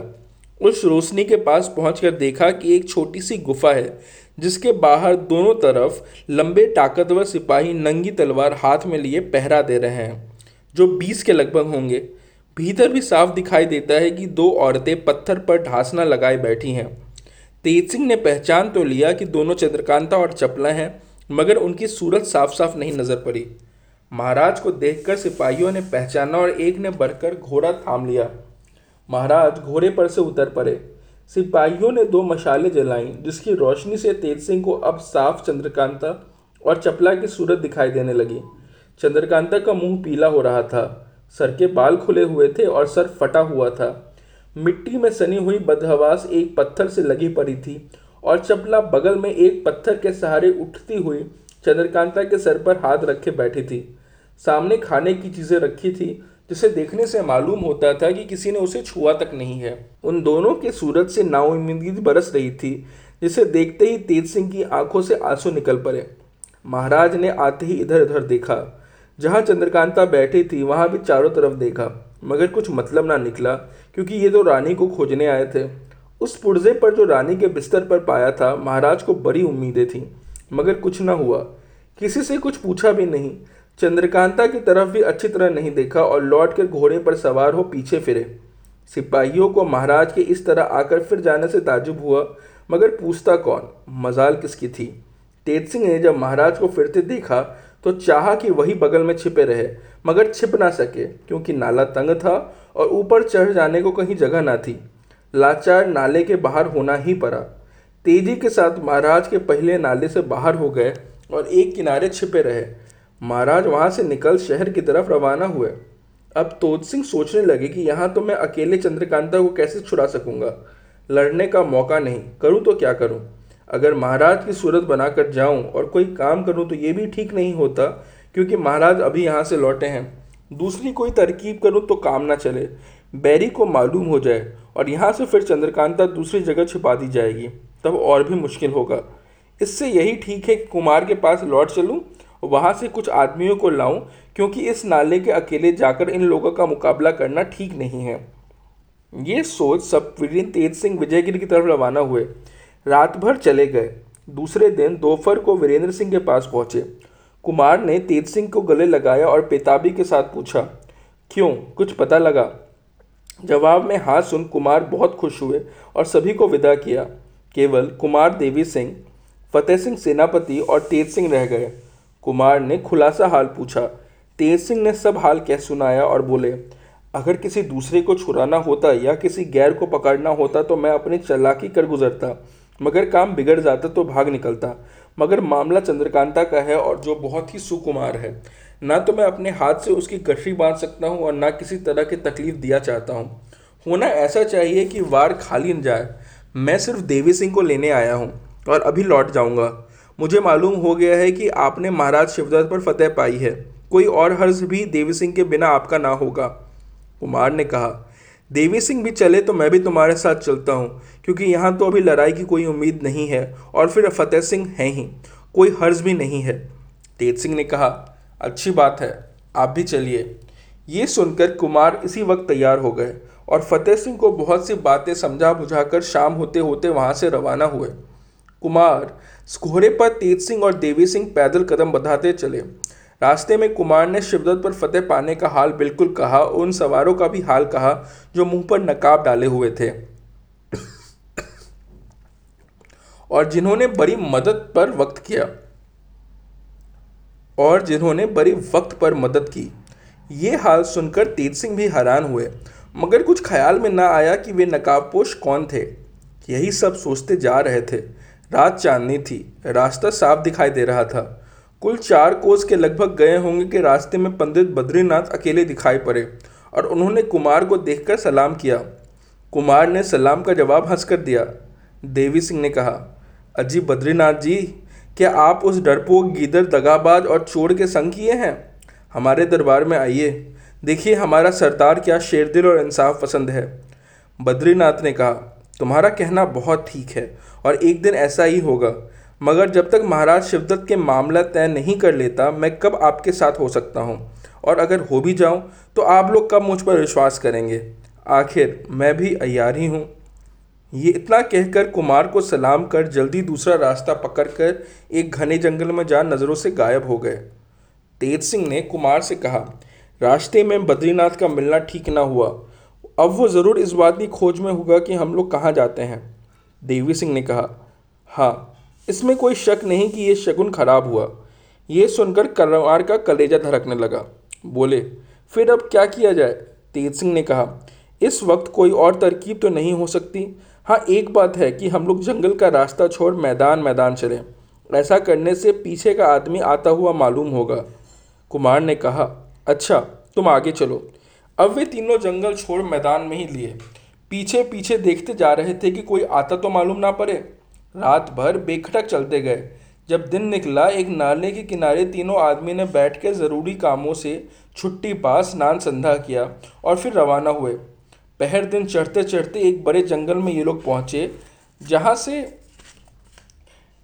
उस 0.60 0.84
रोशनी 0.84 1.24
के 1.24 1.36
पास 1.38 1.72
पहुंचकर 1.76 2.10
देखा 2.12 2.50
कि 2.50 2.74
एक 2.76 2.88
छोटी 2.88 3.20
सी 3.20 3.36
गुफा 3.38 3.72
है, 3.72 3.98
जिसके 4.38 4.72
बाहर 4.78 5.16
दोनों 5.16 5.54
तरफ़ 5.56 6.00
लंबे 6.30 6.66
ताकतवर 6.76 7.24
सिपाही 7.24 7.72
नंगी 7.74 8.10
तलवार 8.12 8.54
हाथ 8.54 8.86
में 8.86 8.98
लिए 8.98 9.20
पहरा 9.28 9.60
दे 9.62 9.78
रहे 9.78 9.94
हैं, 9.96 10.32
जो 10.74 10.86
बीस 10.88 11.22
के 11.22 11.32
लगभग 11.32 11.66
होंगे। 11.66 12.02
भीतर 12.56 12.88
भी 12.88 13.00
साफ़ 13.00 13.32
दिखाई 13.34 13.66
देता 13.66 13.94
है 13.94 14.10
कि 14.10 14.26
दो 14.26 14.50
औरतें 14.52 15.04
पत्थर 15.04 15.38
पर 15.38 15.62
ढांसना 15.62 16.04
लगाए 16.04 16.36
बैठी 16.36 16.72
हैं। 16.72 16.86
तेज 17.64 17.90
सिंह 17.92 18.06
ने 18.06 18.16
पहचान 18.16 18.70
तो 18.70 18.84
लिया 18.84 19.12
कि 19.12 19.24
दोनों 19.24 19.54
चंद्रकांता 19.54 20.16
और 20.16 20.32
चपला 20.32 20.68
हैं, 20.68 21.02
मगर 21.30 21.56
उनकी 21.56 21.86
सूरत 21.86 22.22
साफ़ 22.22 22.50
साफ़ 22.50 22.76
नहीं 22.78 22.92
नज़र 22.92 23.16
पड़ी। 23.16 23.46
महाराज 24.12 24.60
को 24.60 24.72
देखकर 24.72 25.16
सिपाहियों 25.16 25.72
ने 25.72 25.80
पहचाना 25.80 26.38
और 26.38 26.50
एक 26.50 26.78
ने 26.78 26.90
बढ़कर 26.90 27.34
घोड़ा 27.34 27.72
थाम 27.72 28.06
लिया। 28.06 28.28
महाराज 29.08 29.58
घोड़े 29.58 29.90
पर 29.90 30.08
से 30.08 30.20
उतर 30.20 30.48
पड़े। 30.48 30.80
सिपाहियों 31.32 31.92
ने 31.92 32.04
दो 32.04 32.22
मशाले 32.22 32.70
जलाईं, 32.70 33.22
जिसकी 33.22 33.54
रोशनी 33.54 33.96
से 33.96 34.12
तेज 34.12 34.42
सिंह 34.42 34.62
को 34.62 34.72
अब 34.72 34.98
साफ़ 34.98 35.44
चंद्रकांता 35.44 36.18
और 36.62 36.80
चपला 36.80 37.14
की 37.14 37.26
सूरत 37.26 37.58
दिखाई 37.58 37.90
देने 37.90 38.12
लगी। 38.12 38.40
चंद्रकांता 39.00 39.58
का 39.58 39.72
मुँह 39.72 40.02
पीला 40.02 40.26
हो 40.26 40.40
रहा 40.40 40.62
था। 40.62 41.06
सर 41.38 41.50
के 41.50 41.66
बाल 41.66 41.96
खुले 41.96 42.22
हुए 42.22 42.48
थे 42.48 42.64
और 42.64 42.86
सर 42.86 43.08
फटा 43.20 43.40
हुआ 43.40 43.68
था। 43.70 44.16
मिट्टी 44.56 44.98
में 44.98 45.10
सनी 45.10 45.36
हुई 45.36 45.58
बदहवास 45.58 46.26
एक 46.26 46.54
पत्थर 46.56 46.88
से 46.88 47.02
लगी 47.02 47.28
पड़ी 47.28 47.54
थी 47.56 47.90
और 48.24 48.38
चपला 48.38 48.80
बगल 48.80 49.18
में 49.18 49.30
एक 49.30 49.64
पत्थर 49.66 49.96
के 49.96 50.12
सहारे 50.12 50.50
उठती 50.52 50.96
हुई 50.96 51.22
चंद्रकांता 51.64 52.22
के 52.22 52.38
सर 52.38 52.58
पर 52.58 52.76
हाथ 52.76 53.04
रखे 53.04 53.30
बैठी 53.30 53.62
थी। 53.62 53.96
सामने 54.42 54.76
खाने 54.76 55.14
की 55.14 55.30
चीज़ें 55.30 55.58
रखी 55.58 55.90
थी, 55.92 56.06
जिसे 56.50 56.68
देखने 56.68 57.06
से 57.06 57.22
मालूम 57.22 57.60
होता 57.60 57.92
था 57.94 58.10
कि 58.10 58.24
किसी 58.24 58.50
ने 58.50 58.58
उसे 58.58 58.82
छुआ 58.82 59.12
तक 59.12 59.30
नहीं 59.34 59.58
है। 59.60 59.74
उन 60.04 60.22
दोनों 60.22 60.54
के 60.54 60.72
सूरज 60.72 61.10
से 61.10 61.22
नाउमीदगी 61.22 61.90
बरस 61.90 62.32
रही 62.34 62.50
थी, 62.50 62.74
जिसे 63.22 63.44
देखते 63.44 63.86
ही 63.86 63.98
तेज 63.98 64.26
सिंह 64.26 64.50
की 64.50 64.62
आँखों 64.62 65.02
से 65.02 65.14
आँसू 65.14 65.50
निकल 65.50 65.76
पड़े। 65.76 66.06
महाराज 66.66 67.16
ने 67.16 67.28
आते 67.28 67.66
ही 67.66 67.74
इधर 67.74 68.02
उधर 68.02 68.22
देखा। 68.22 68.79
जहाँ 69.20 69.40
चंद्रकांता 69.40 70.04
बैठी 70.04 70.44
थी, 70.44 70.62
वहाँ 70.62 70.88
भी 70.88 70.98
चारों 70.98 71.30
तरफ़ 71.30 71.54
देखा। 71.54 72.10
मगर 72.24 72.46
कुछ 72.46 72.70
मतलब 72.70 73.06
ना 73.06 73.16
निकला, 73.16 73.54
क्योंकि 73.94 74.14
ये 74.14 74.30
तो 74.30 74.42
रानी 74.42 74.74
को 74.74 74.88
खोजने 74.88 75.26
आए 75.26 75.52
थे। 75.54 75.68
उस 76.20 76.36
पुर्जे 76.36 76.72
पर 76.72 76.94
जो 76.94 77.04
रानी 77.04 77.36
के 77.36 77.46
बिस्तर 77.46 77.80
पर 77.80 77.98
पाया 77.98 78.32
था, 78.32 78.56
महाराज 78.56 79.02
को 79.02 79.14
बड़ी 79.14 79.42
उम्मीदें 79.42 79.86
थीं। 79.86 80.06
मगर 80.52 80.74
कुछ 80.74 81.00
ना 81.00 81.12
हुआ। 81.12 81.38
किसी 81.98 82.22
से 82.22 82.38
कुछ 82.38 82.56
पूछा 82.56 82.92
भी 82.92 83.06
नहीं। 83.06 83.36
चंद्रकांता 83.78 84.46
की 84.46 84.60
तरफ़ 84.60 84.88
भी 84.88 85.02
अच्छी 85.02 85.28
तरह 85.28 85.50
नहीं 85.50 85.74
देखा 85.74 86.02
और 86.02 86.22
लौट 86.22 86.54
कर 86.54 86.66
घोड़े 86.66 86.98
पर 86.98 87.14
सवार 87.14 87.54
हो 87.54 87.62
पीछे 87.62 88.00
फिरे। 88.00 88.38
सिपाहियों 88.94 89.48
को 89.48 89.64
महाराज 89.64 90.12
के 90.12 90.20
इस 90.20 90.46
तरह 90.46 90.62
आकर 90.62 91.02
फिर 91.02 91.20
जाने 91.20 91.48
से 91.48 91.60
ताजुब 91.60 92.00
हुआ, 92.00 92.36
मगर 92.70 92.88
पूछता 92.88 93.36
कौन? 93.36 93.62
मजाल 93.88 94.34
किसकी 94.34 94.68
थी? 94.68 95.04
तेज 95.46 95.68
सिंह 95.68 95.88
ने 95.88 95.98
जब 95.98 96.16
महाराज 96.16 96.58
को 96.58 96.68
फिरते 96.68 97.02
देखा 97.02 97.66
तो 97.84 97.92
चाहा 97.92 98.34
कि 98.34 98.50
वही 98.50 98.74
बगल 98.74 99.02
में 99.02 99.16
छिपे 99.16 99.44
रहे, 99.44 99.68
मगर 100.06 100.32
छिप 100.32 100.54
ना 100.54 100.70
सके, 100.70 101.04
क्योंकि 101.04 101.52
नाला 101.52 101.84
तंग 101.84 102.10
था 102.16 102.54
और 102.76 102.88
ऊपर 102.88 103.22
चढ़ 103.22 103.52
जाने 103.52 103.82
को 103.82 103.92
कहीं 103.92 104.16
जगह 104.16 104.40
ना 104.40 104.56
थी। 104.56 104.78
लाचार 105.34 105.86
नाले 105.86 106.22
के 106.24 106.36
बाहर 106.36 106.66
होना 106.66 106.94
ही 106.96 107.14
पड़ा। 107.14 107.38
तेज़ी 108.06 108.36
के 108.36 108.48
साथ 108.48 108.78
महाराज 108.78 109.28
के 109.28 109.38
पहले 109.38 109.78
नाले 109.78 110.08
से 110.08 110.20
बाहर 110.22 110.54
हो 110.54 110.70
गए 110.70 110.92
और 111.32 111.46
एक 111.46 111.74
किनारे 111.74 112.08
छिपे 112.08 112.42
रहे। 112.42 112.64
महाराज 113.20 113.66
वहाँ 113.66 113.90
से 113.90 114.02
निकल 114.02 114.36
शहर 114.38 114.70
की 114.70 114.80
तरफ़ 114.80 115.10
रवाना 115.10 115.46
हुए। 115.46 115.72
अब 116.36 116.58
तोत 116.60 116.84
सिंह 116.84 117.04
सोचने 117.04 117.42
लगे 117.42 117.68
कि 117.68 117.80
यहाँ 117.80 118.12
तो 118.14 118.20
मैं 118.20 118.34
अकेले 118.34 118.76
चंद्रकांता 118.76 119.40
को 119.40 119.48
कैसे 119.48 119.80
छुड़ा 119.80 120.06
सकूँगा? 120.06 120.54
लड़ने 121.10 121.46
का 121.46 121.62
मौका 121.62 121.98
नहीं, 121.98 122.20
करूँ 122.42 122.62
तो 122.64 122.74
क्या 122.74 122.92
करूँ? 122.92 123.20
अगर 123.70 123.94
महाराज 123.94 124.44
की 124.44 124.52
सूरत 124.52 124.82
बनाकर 124.84 125.30
जाऊँ 125.32 125.62
और 125.64 125.86
कोई 125.86 126.04
काम 126.14 126.42
करूँ 126.44 126.68
तो 126.68 126.74
ये 126.76 126.92
भी 126.92 127.06
ठीक 127.08 127.34
नहीं 127.34 127.52
होता, 127.54 127.86
क्योंकि 128.34 128.56
महाराज 128.58 129.00
अभी 129.00 129.24
यहाँ 129.24 129.42
से 129.44 129.56
लौटे 129.56 129.86
हैं। 129.86 130.02
दूसरी 130.50 130.92
कोई 130.92 131.10
तरकीब 131.12 131.58
करूँ 131.62 131.86
तो 131.86 131.94
काम 131.96 132.22
ना 132.22 132.34
चले। 132.36 132.68
बैरी 133.14 133.48
को 133.48 133.66
मालूम 133.66 134.06
हो 134.06 134.18
जाए 134.20 134.52
और 134.76 134.90
यहाँ 134.90 135.12
से 135.12 135.26
फिर 135.26 135.42
चंद्रकांता 135.42 136.06
दूसरी 136.08 136.40
जगह 136.42 136.64
छिपा 136.64 136.94
दी 136.94 137.08
जाएगी, 137.08 137.48
तब 137.84 137.96
और 137.96 138.24
भी 138.24 138.34
मुश्किल 138.36 138.70
होगा। 138.70 139.02
इससे 139.60 139.88
यही 139.88 140.14
ठीक 140.16 140.48
है 140.48 140.56
कि 140.56 140.64
कुमार 140.66 141.04
के 141.04 141.14
पास 141.16 141.42
लौट 141.44 141.70
चलूँ, 141.70 142.00
वहाँ 142.42 142.72
से 142.72 142.88
कुछ 142.88 143.08
आदमियों 143.10 143.56
को 143.56 143.70
लाऊं, 143.70 143.98
क्योंकि 144.36 144.60
इस 144.70 144.84
नाले 144.84 145.18
के 145.20 145.30
अकेले 145.32 145.72
जाकर 145.72 146.10
इन 146.10 146.22
लोगों 146.22 146.52
का 146.52 146.66
मुकाबला 146.66 147.10
करना 147.12 147.42
ठीक 147.48 147.72
नहीं 147.74 148.02
है। 148.02 148.20
ये 149.12 149.42
सोच 149.44 149.82
सब 149.82 150.14
वीरेंद्र 150.20 150.50
तेज 150.52 150.74
सिंह 150.74 150.98
विजयगिरी 150.98 151.38
की 151.38 151.46
तरफ़ 151.46 151.66
रवाना 151.66 152.00
हुए। 152.00 152.24
रात 152.86 153.16
भर 153.16 153.36
चले 153.36 153.66
गए। 153.66 153.88
दूसरे 154.28 154.68
दिन 154.70 154.96
दोपहर 154.96 155.38
को 155.38 155.56
वीरेंद्र 155.56 155.90
सिंह 155.92 156.10
के 156.10 156.18
पास 156.20 156.48
पहुँचे। 156.52 156.80
कुमार 157.44 157.84
ने 157.84 157.98
तेज 158.00 158.28
सिंह 158.28 158.48
को 158.48 158.60
गले 158.62 158.86
लगाया 158.86 159.26
और 159.26 159.40
पेताबी 159.42 159.90
के 159.90 160.04
साथ 160.04 160.22
पूछा, 160.34 160.60
क्यों? 161.30 161.50
कुछ 161.76 161.92
पता 161.92 162.18
लगा? 162.18 162.50
जवाब 163.40 163.84
में 163.84 163.96
हाँ 163.96 164.20
सुन 164.20 164.44
कुमार 164.44 164.84
बहुत 164.84 165.14
खुश 165.14 165.40
हुए 165.42 165.60
और 165.96 166.04
सभी 166.04 166.34
को 166.34 166.48
विदा 166.48 166.74
किया। 166.76 167.04
केवल 167.54 167.86
कुमार 168.00 168.34
देवी 168.36 168.64
सिंह, 168.64 168.94
फतेह 169.54 169.76
सिंह 169.76 169.96
सेनापति 169.96 170.58
और 170.60 170.80
तेज 170.80 171.08
सिंह 171.08 171.30
रह 171.32 171.46
गए। 171.46 171.70
कुमार 172.24 172.60
ने 172.60 172.78
खुलासा 172.78 173.26
हाल 173.26 173.46
पूछा। 173.48 173.86
तेज 174.38 174.60
सिंह 174.60 174.82
ने 174.82 174.92
सब 174.94 175.18
हाल 175.18 175.40
कह 175.40 175.56
सुनाया 175.58 176.04
और 176.04 176.22
बोले, 176.22 176.50
अगर 177.14 177.36
किसी 177.36 177.62
दूसरे 177.64 178.02
को 178.02 178.14
छुड़ाना 178.14 178.56
होता 178.58 178.92
या 178.94 179.14
किसी 179.16 179.44
गैर 179.46 179.72
को 179.72 179.86
पकड़ना 179.88 180.30
होता 180.32 180.62
तो 180.62 180.76
मैं 180.76 180.90
अपनी 180.90 181.18
चलाकी 181.18 181.68
कर 181.68 181.86
गुजरता। 181.86 182.28
मगर 182.80 183.04
काम 183.04 183.34
बिगड़ 183.34 183.60
जाता 183.60 183.88
तो 183.88 184.04
भाग 184.04 184.28
निकलता। 184.28 184.74
मगर 185.18 185.40
मामला 185.40 185.80
चंद्रकांता 185.80 186.44
का 186.44 186.60
है 186.60 186.76
और 186.76 187.00
जो 187.00 187.14
बहुत 187.14 187.54
ही 187.54 187.58
सुकुमार 187.58 188.16
है। 188.16 188.42
ना 188.82 188.98
तो 188.98 189.12
मैं 189.12 189.24
अपने 189.24 189.50
हाथ 189.50 189.74
से 189.74 189.90
उसकी 189.90 190.18
गठरी 190.18 190.52
बाँध 190.52 190.76
सकता 190.76 191.06
हूँ 191.06 191.18
और 191.18 191.32
ना 191.32 191.50
किसी 191.50 191.76
तरह 191.76 192.04
की 192.04 192.16
तकलीफ़ 192.16 192.56
दिया 192.56 192.78
चाहता 192.78 193.14
हूँ। 193.14 193.40
होना 193.86 194.06
ऐसा 194.06 194.44
चाहिए 194.44 194.84
कि 194.84 195.00
वार 195.00 195.32
खाली 195.32 195.72
न 195.72 195.82
जाए। 195.82 196.08
मैं 196.56 196.78
सिर्फ़ 196.78 197.00
देवी 197.00 197.32
सिंह 197.32 197.54
को 197.54 197.60
लेने 197.60 197.90
आया 197.90 198.14
हूँ 198.14 198.32
और 198.68 198.80
अभी 198.80 199.02
लौट 199.02 199.30
जाऊँगा। 199.30 199.86
मुझे 200.18 200.40
मालूम 200.40 200.74
हो 200.74 200.94
गया 200.94 201.16
है 201.16 201.30
कि 201.32 201.48
आपने 201.48 201.90
महाराज 201.90 202.28
शिवदत्त 202.28 202.70
पर 202.70 202.80
फतेह 202.80 203.08
पाई 203.08 203.36
है। 203.36 203.50
कोई 203.90 204.04
और 204.04 204.32
हर्ज 204.32 204.62
भी 204.62 204.84
देवी 204.84 205.12
सिंह 205.12 205.32
के 205.32 205.44
बिना 205.44 205.68
आपका 205.68 205.98
ना 205.98 206.08
होगा। 206.08 206.46
कुमार 207.20 207.52
ने 207.52 207.64
कहा 207.64 208.09
देवी 208.50 208.80
सिंह 208.80 209.02
भी 209.04 209.10
चले 209.12 209.40
तो 209.40 209.52
मैं 209.52 209.70
भी 209.70 209.78
तुम्हारे 209.78 210.14
साथ 210.16 210.36
चलता 210.36 210.72
हूँ, 210.72 211.00
क्योंकि 211.24 211.44
यहाँ 211.44 211.76
तो 211.78 211.86
अभी 211.86 212.00
लड़ाई 212.00 212.32
की 212.32 212.44
कोई 212.44 212.64
उम्मीद 212.66 213.00
नहीं 213.02 213.26
है 213.28 213.42
और 213.74 213.90
फिर 213.90 214.08
फतेह 214.10 214.40
सिंह 214.42 214.66
हैं 214.78 214.88
ही, 214.88 215.04
कोई 215.54 215.76
हर्ज 215.80 216.00
भी 216.00 216.12
नहीं 216.14 216.42
है। 216.42 216.58
तेज 217.20 217.38
सिंह 217.38 217.54
ने 217.54 217.64
कहा, 217.64 217.88
अच्छी 218.40 218.70
बात 218.72 219.00
है, 219.00 219.12
आप 219.56 219.68
भी 219.68 219.82
चलिए। 219.84 220.36
ये 220.88 221.06
सुनकर 221.06 221.52
कुमार 221.54 222.00
इसी 222.04 222.22
वक्त 222.22 222.46
तैयार 222.48 222.78
हो 222.78 222.92
गए 222.92 223.14
और 223.48 223.62
फतेह 223.62 223.96
सिंह 223.96 224.16
को 224.16 224.30
बहुत 224.34 224.66
सी 224.66 224.74
बातें 224.76 225.12
समझा 225.14 225.52
बुझाकर 225.52 226.02
शाम 226.02 226.32
होते 226.32 226.58
होते 226.60 226.88
वहाँ 226.90 227.12
से 227.14 227.28
रवाना 227.30 227.64
हुए। 227.66 227.88
कुमार, 228.62 229.04
कोहरे 229.62 229.88
पर 229.90 230.08
तेज 230.10 230.40
सिंह 230.40 230.62
और 230.64 230.74
देवी 230.76 231.06
सिंह 231.06 231.30
पैदल 231.34 231.64
कदम 231.64 231.92
बढ़ाते 231.92 232.32
चले। 232.32 232.62
रास्ते 233.22 233.56
में 233.56 233.74
कुमार 233.74 234.08
ने 234.08 234.22
शिवदत्त 234.22 234.64
पर 234.64 234.72
फतेह 234.72 235.00
पाने 235.00 235.34
का 235.34 235.48
हाल 235.48 235.72
बिल्कुल 235.72 236.14
कहा, 236.14 236.40
उन 236.40 236.72
सवारों 236.72 237.14
का 237.14 237.28
भी 237.28 237.40
हाल 237.40 237.64
कहा, 237.64 238.10
जो 238.34 238.44
मुँह 238.44 238.62
पर 238.70 238.80
नकाब 238.80 239.24
डाले 239.24 239.46
हुए 239.46 239.70
थे। 239.70 239.90
और 243.30 243.50
जिन्होंने 243.50 243.86
बड़ी 243.86 244.16
मदद 244.16 244.72
पर 244.74 244.90
वक्त 244.90 245.22
किया, 245.26 245.48
और 247.58 247.82
जिन्होंने 247.82 248.26
बड़ी 248.26 248.52
वक्त 248.52 248.98
पर 248.98 249.14
मदद 249.14 249.48
की, 249.48 249.72
ये 250.32 250.56
हाल 250.56 250.82
सुनकर 250.82 251.26
तेज 251.26 251.56
सिंह 251.56 251.76
भी 251.76 251.88
हैरान 251.88 252.24
हुए। 252.24 252.52
मगर 252.96 253.22
कुछ 253.22 253.44
ख्याल 253.44 253.80
में 253.80 253.90
ना 253.90 254.08
आया 254.08 254.36
कि 254.36 254.52
वे 254.52 254.66
नकाबपोश 254.66 255.34
कौन 255.34 255.68
थे। 255.72 255.82
यही 256.48 256.72
सब 256.72 256.94
सोचते 256.94 257.36
जा 257.36 257.60
रहे 257.60 257.82
थे। 257.82 257.96
रात 258.52 258.78
चांदनी 258.78 259.18
थी। 259.18 259.52
रास्ता 259.66 260.10
साफ़ 260.10 260.40
दिखाई 260.40 260.70
दे 260.70 260.84
रहा 260.84 261.04
था। 261.04 261.39
कुल 261.82 261.96
चार 261.96 262.34
कोस 262.34 262.64
के 262.64 262.76
लगभग 262.76 263.14
गए 263.16 263.36
होंगे 263.36 263.64
कि 263.64 263.80
रास्ते 263.80 264.18
में 264.18 264.36
पंडित 264.36 264.70
बद्रीनाथ 264.70 265.30
अकेले 265.32 265.64
दिखाई 265.64 265.98
पड़े, 265.98 266.26
और 266.72 266.86
उन्होंने 266.86 267.22
कुमार 267.22 267.64
को 267.64 267.76
देखकर 267.76 268.16
सलाम 268.16 268.54
किया। 268.54 268.76
कुमार 269.52 269.88
ने 269.88 270.02
सलाम 270.02 270.42
का 270.42 270.52
जवाब 270.52 270.86
हंसकर 270.86 271.16
दिया। 271.16 271.44
देवी 272.04 272.40
सिंह 272.40 272.60
ने 272.60 272.70
कहा, 272.70 273.22
अजी 273.54 273.80
बद्रीनाथ 273.80 274.34
जी, 274.34 274.56
क्या 275.16 275.30
आप 275.30 275.64
उस 275.64 275.80
डरपोक 275.80 276.32
गीदर 276.32 276.66
दगाबाज 276.68 277.26
और 277.26 277.44
चोर 277.44 277.74
के 277.74 277.86
संग 277.86 278.12
किए 278.12 278.32
हैं? 278.32 278.52
हमारे 279.12 279.46
दरबार 279.46 279.84
में 279.84 279.96
आइए। 279.98 280.30
देखिए 280.84 281.14
हमारा 281.14 281.50
सरदार 281.50 282.00
क्या 282.00 282.18
शेरदिल 282.18 282.66
और 282.66 282.80
इंसाफ 282.80 283.20
पसंद 283.22 283.50
है। 283.50 283.64
बद्रीनाथ 284.40 285.02
ने 285.04 285.12
कहा, 285.12 285.32
तुम्हारा 285.78 286.08
कहना 286.08 286.44
बहुत 286.44 286.84
ठीक 286.88 287.10
है, 287.10 287.38
और 287.66 287.74
एक 287.74 288.02
दिन 288.02 288.14
ऐसा 288.14 288.44
ही 288.44 288.60
होगा। 288.60 288.94
मगर 289.40 289.70
जब 289.70 289.90
तक 289.90 290.02
महाराज 290.04 290.42
शिवदत्त 290.44 290.86
के 290.88 290.96
मामला 290.96 291.42
तय 291.44 291.68
नहीं 291.68 291.96
कर 291.98 292.14
लेता, 292.14 292.50
मैं 292.50 292.78
कब 292.78 292.98
आपके 293.02 293.32
साथ 293.32 293.60
हो 293.60 293.68
सकता 293.68 294.00
हूँ? 294.00 294.18
और 294.64 294.78
अगर 294.78 295.00
हो 295.00 295.20
भी 295.20 295.32
जाऊँ 295.34 295.62
तो 295.96 296.02
आप 296.04 296.32
लोग 296.32 296.50
कब 296.50 296.62
मुझ 296.62 296.80
पर 296.82 297.00
विश्वास 297.00 297.38
करेंगे? 297.38 297.80
आखिर 298.28 298.82
मैं 298.90 299.16
भी 299.16 299.34
अयार 299.36 299.76
ही 299.76 299.86
हूँ। 299.86 300.08
ये 300.92 301.10
इतना 301.10 301.40
कहकर 301.42 301.88
कुमार 301.90 302.26
को 302.26 302.40
सलाम 302.40 302.86
कर 302.86 303.06
जल्दी 303.08 303.42
दूसरा 303.42 303.74
रास्ता 303.78 304.14
पकड़कर 304.16 304.82
एक 305.12 305.34
घने 305.34 305.58
जंगल 305.58 305.92
में 305.92 306.06
जा 306.06 306.22
नज़रों 306.22 306.54
से 306.54 306.70
गायब 306.72 307.06
हो 307.08 307.18
गए। 307.18 307.36
तेज 308.20 308.42
सिंह 308.42 308.66
ने 308.68 308.80
कुमार 308.82 309.20
से 309.22 309.34
कहा, 309.36 309.58
रास्ते 310.20 310.64
में 310.64 310.86
बद्रीनाथ 310.86 311.30
का 311.30 311.48
मिलना 311.48 311.78
ठीक 311.80 312.08
ना 312.08 312.20
हुआ। 312.22 312.48
अब 313.18 313.30
वो 313.30 313.48
ज़रूर 313.48 313.78
इस 313.78 313.92
बात 313.92 314.18
की 314.18 314.26
खोज 314.28 314.60
में 314.60 314.72
होगा 314.72 314.98
कि 314.98 315.14
हम 315.14 315.34
लोग 315.34 315.50
कहाँ 315.52 315.72
जाते 315.72 316.02
हैं। 316.02 316.22
देवी 316.82 317.14
सिंह 317.14 317.32
ने 317.32 317.42
कहा 317.42 317.68
हाँ 318.30 318.69
इसमें 319.08 319.36
कोई 319.36 319.54
शक 319.54 319.80
नहीं 319.84 320.08
कि 320.10 320.22
ये 320.22 320.34
शगुन 320.34 320.70
खराब 320.70 321.06
हुआ। 321.06 321.30
यह 321.90 322.06
सुनकर 322.06 322.46
करवार 322.46 323.02
का 323.02 323.16
कलेजा 323.16 323.58
धड़कने 323.58 323.94
लगा। 323.94 324.24
बोले, 324.66 325.00
फिर 325.52 325.70
अब 325.70 325.88
क्या 325.92 326.04
किया 326.06 326.32
जाए? 326.32 326.52
तेज 326.94 327.14
सिंह 327.14 327.32
ने 327.32 327.42
कहा, 327.42 327.88
इस 328.22 328.42
वक्त 328.42 328.70
कोई 328.72 328.90
और 328.90 329.14
तरकीब 329.14 329.58
तो 329.58 329.68
नहीं 329.68 329.92
हो 329.92 330.06
सकती। 330.06 330.46
हाँ 330.86 330.98
एक 331.10 331.32
बात 331.32 331.56
है 331.56 331.70
कि 331.72 331.88
हम 331.88 332.06
लोग 332.06 332.22
जंगल 332.22 332.54
का 332.54 332.68
रास्ता 332.68 333.06
छोड़ 333.08 333.34
मैदान 333.34 333.78
मैदान 333.78 334.14
चलें। 334.14 334.40
ऐसा 334.90 335.18
करने 335.18 335.54
से 335.54 335.72
पीछे 335.72 336.14
का 336.14 336.26
आदमी 336.26 336.58
आता 336.58 336.90
हुआ 336.90 337.12
मालूम 337.12 337.48
होगा। 337.48 337.84
कुमार 338.50 338.80
ने 338.80 338.94
कहा 338.94 339.24
अच्छा 339.66 339.98
तुम 340.36 340.48
आगे 340.48 340.72
चलो। 340.72 341.02
अब 341.58 341.70
वे 341.70 341.84
तीनों 341.84 342.18
जंगल 342.18 342.54
छोड़ 342.54 342.82
मैदान 342.82 343.22
में 343.22 343.36
ही 343.36 343.46
लिए। 343.46 343.76
पीछे 344.30 344.62
पीछे 344.62 344.98
देखते 344.98 345.34
जा 345.34 345.52
रहे 345.52 345.74
थे 345.74 345.90
कि 345.90 346.02
कोई 346.02 346.22
आता 346.22 346.56
तो 346.56 346.68
मालूम 346.68 346.98
ना 346.98 347.10
पड़े। 347.10 347.34
रात 347.94 348.30
भर 348.32 348.58
बेखटक 348.58 349.06
चलते 349.06 349.40
गए। 349.40 349.68
जब 350.08 350.26
दिन 350.26 350.46
निकला, 350.46 350.86
एक 350.88 351.08
नाले 351.08 351.50
के 351.52 351.62
किनारे 351.62 352.04
तीनों 352.04 352.40
आदमी 352.40 352.74
ने 352.74 352.84
बैठ 352.86 353.20
के 353.20 353.32
ज़रूरी 353.32 353.74
कामों 353.74 354.14
से 354.14 354.32
छुट्टी 354.76 355.12
पा 355.14 355.40
स्नान 355.42 355.78
संध्या 355.78 356.14
किया 356.18 356.48
और 356.84 356.96
फिर 356.96 357.12
रवाना 357.12 357.50
हुए। 357.50 357.72
पहर 358.40 358.64
दिन 358.64 358.86
चढ़ते 358.86 359.22
चढ़ते 359.22 359.60
एक 359.60 359.82
बड़े 359.84 360.02
जंगल 360.02 360.36
में 360.36 360.52
ये 360.52 360.64
लोग 360.64 360.84
पहुँचे, 360.84 361.30
जहाँ 361.80 362.14
से 362.14 362.40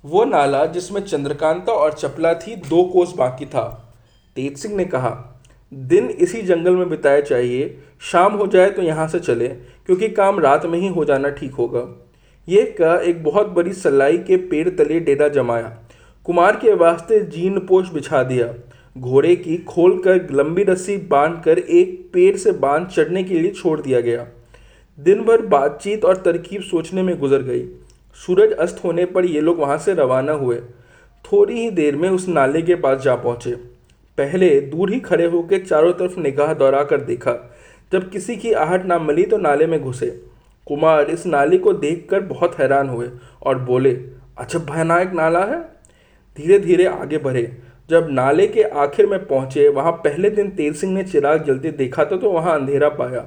वो 0.05 0.25
नाला, 0.25 0.65
जिसमें 0.67 1.01
चंद्रकांता 1.03 1.73
और 1.73 1.93
चपला 1.93 2.33
थी, 2.35 2.57
दो 2.57 2.83
कोस 2.85 3.15
बाकी 3.17 3.47
था। 3.47 3.65
तेज 4.37 4.57
सिंह 4.59 4.75
ने 4.77 4.85
कहा, 4.85 5.11
दिन 5.73 6.09
इसी 6.11 6.43
जंगल 6.43 6.77
में 6.77 6.89
बिताया 6.89 7.21
चाहिए, 7.21 7.79
शाम 8.03 8.35
हो 8.35 8.47
जाए 8.47 8.71
तो 8.71 8.83
यहाँ 8.83 9.09
से 9.09 9.21
चले, 9.21 9.49
क्योंकि 9.49 10.09
काम 10.09 10.41
रात 10.41 10.67
में 10.67 10.79
ही 10.79 10.89
हो 10.89 11.05
जाना 11.05 11.31
ठीक 11.31 11.55
होगा। 11.55 11.81
ये 12.49 12.77
कह 12.81 13.03
एक 13.05 13.23
बहुत 13.25 13.47
बड़ी 13.47 13.73
सलाई 13.73 14.19
के 14.19 14.37
पेड़ 14.37 14.69
तले 14.69 15.01
डेरा 15.01 15.29
जमाया। 15.29 15.79
कुमार 16.25 16.57
के 16.57 16.75
वास्ते 16.75 17.21
जीन 17.21 17.59
पोष 17.59 17.89
बिछा 17.89 18.23
दिया। 18.23 18.55
घोड़े 18.99 19.37
की 19.37 19.57
खोल 19.59 19.99
कर 19.99 20.31
लंबी 20.31 20.63
रस्सी 20.63 20.97
बाँध 20.97 21.43
कर 21.45 21.59
एक 21.59 22.11
पेड़ 22.13 22.37
से 22.37 22.53
बाँध 22.53 22.87
चढ़ने 22.87 23.25
के 23.25 23.39
लिए 23.39 23.51
छोड़ 23.51 23.81
दिया 23.81 24.01
गया। 24.01 24.27
दिन 24.99 25.23
भर 25.23 25.43
बातचीत 25.47 26.05
और 26.05 26.17
तरकीब 26.17 26.63
सोचने 26.63 27.03
में 27.03 27.19
गुजर 27.19 27.43
गई। 27.43 27.67
सूरज 28.27 28.53
अस्त 28.53 28.85
होने 28.85 29.05
पर 29.05 29.25
ये 29.25 29.41
लोग 29.41 29.59
वहाँ 29.59 29.79
से 29.79 29.95
रवाना 29.95 30.33
हुए। 30.33 30.57
थोड़ी 31.25 31.61
ही 31.61 31.71
देर 31.71 31.97
में 31.97 32.09
उस 32.11 32.29
नाले 32.29 32.63
के 32.63 32.75
पास 32.75 33.03
जा 33.03 33.15
पहुँचे। 33.17 33.55
पहले 34.19 34.61
दूर 34.61 34.93
ही 34.93 35.01
खड़े 35.01 35.27
होकर 35.27 35.59
चारों 35.59 35.93
तरफ़ 35.93 36.21
निगाह 36.21 36.55
दौड़ा 36.55 36.85
कर 36.85 37.01
देखा। 37.01 37.59
जब 37.93 38.11
किसी 38.11 38.37
की 38.37 38.53
आहट 38.53 38.87
ना 38.87 38.99
मिली 38.99 39.23
तो 39.23 39.37
नाले 39.37 39.67
में 39.67 39.81
घुसे। 39.83 40.36
कुमार 40.67 41.11
इस 41.11 41.27
नाले 41.27 41.59
को 41.59 41.73
देखकर 41.73 42.21
बहुत 42.21 42.59
हैरान 42.59 42.89
हुए 42.89 43.09
और 43.43 43.59
बोले 43.59 43.91
अच्छा 44.39 44.59
भयानक 44.59 45.13
नाला 45.15 45.45
है। 45.45 45.61
धीरे 46.37 46.59
धीरे 46.59 46.87
आगे 46.87 47.19
बढ़े। 47.19 47.43
जब 47.91 48.09
नाले 48.11 48.47
के 48.47 48.63
आखिर 48.63 49.07
में 49.07 49.27
पहुँचे, 49.27 49.69
वहाँ 49.69 49.93
पहले 49.95 50.31
दिन 50.31 50.51
तेज 50.51 50.77
सिंह 50.77 50.93
ने 50.95 51.03
चिराग 51.05 51.45
जलते 51.45 51.71
देखा 51.73 52.05
था 52.05 52.17
तो 52.17 52.31
वहाँ 52.31 52.55
अंधेरा 52.55 52.89
पाया। 52.89 53.21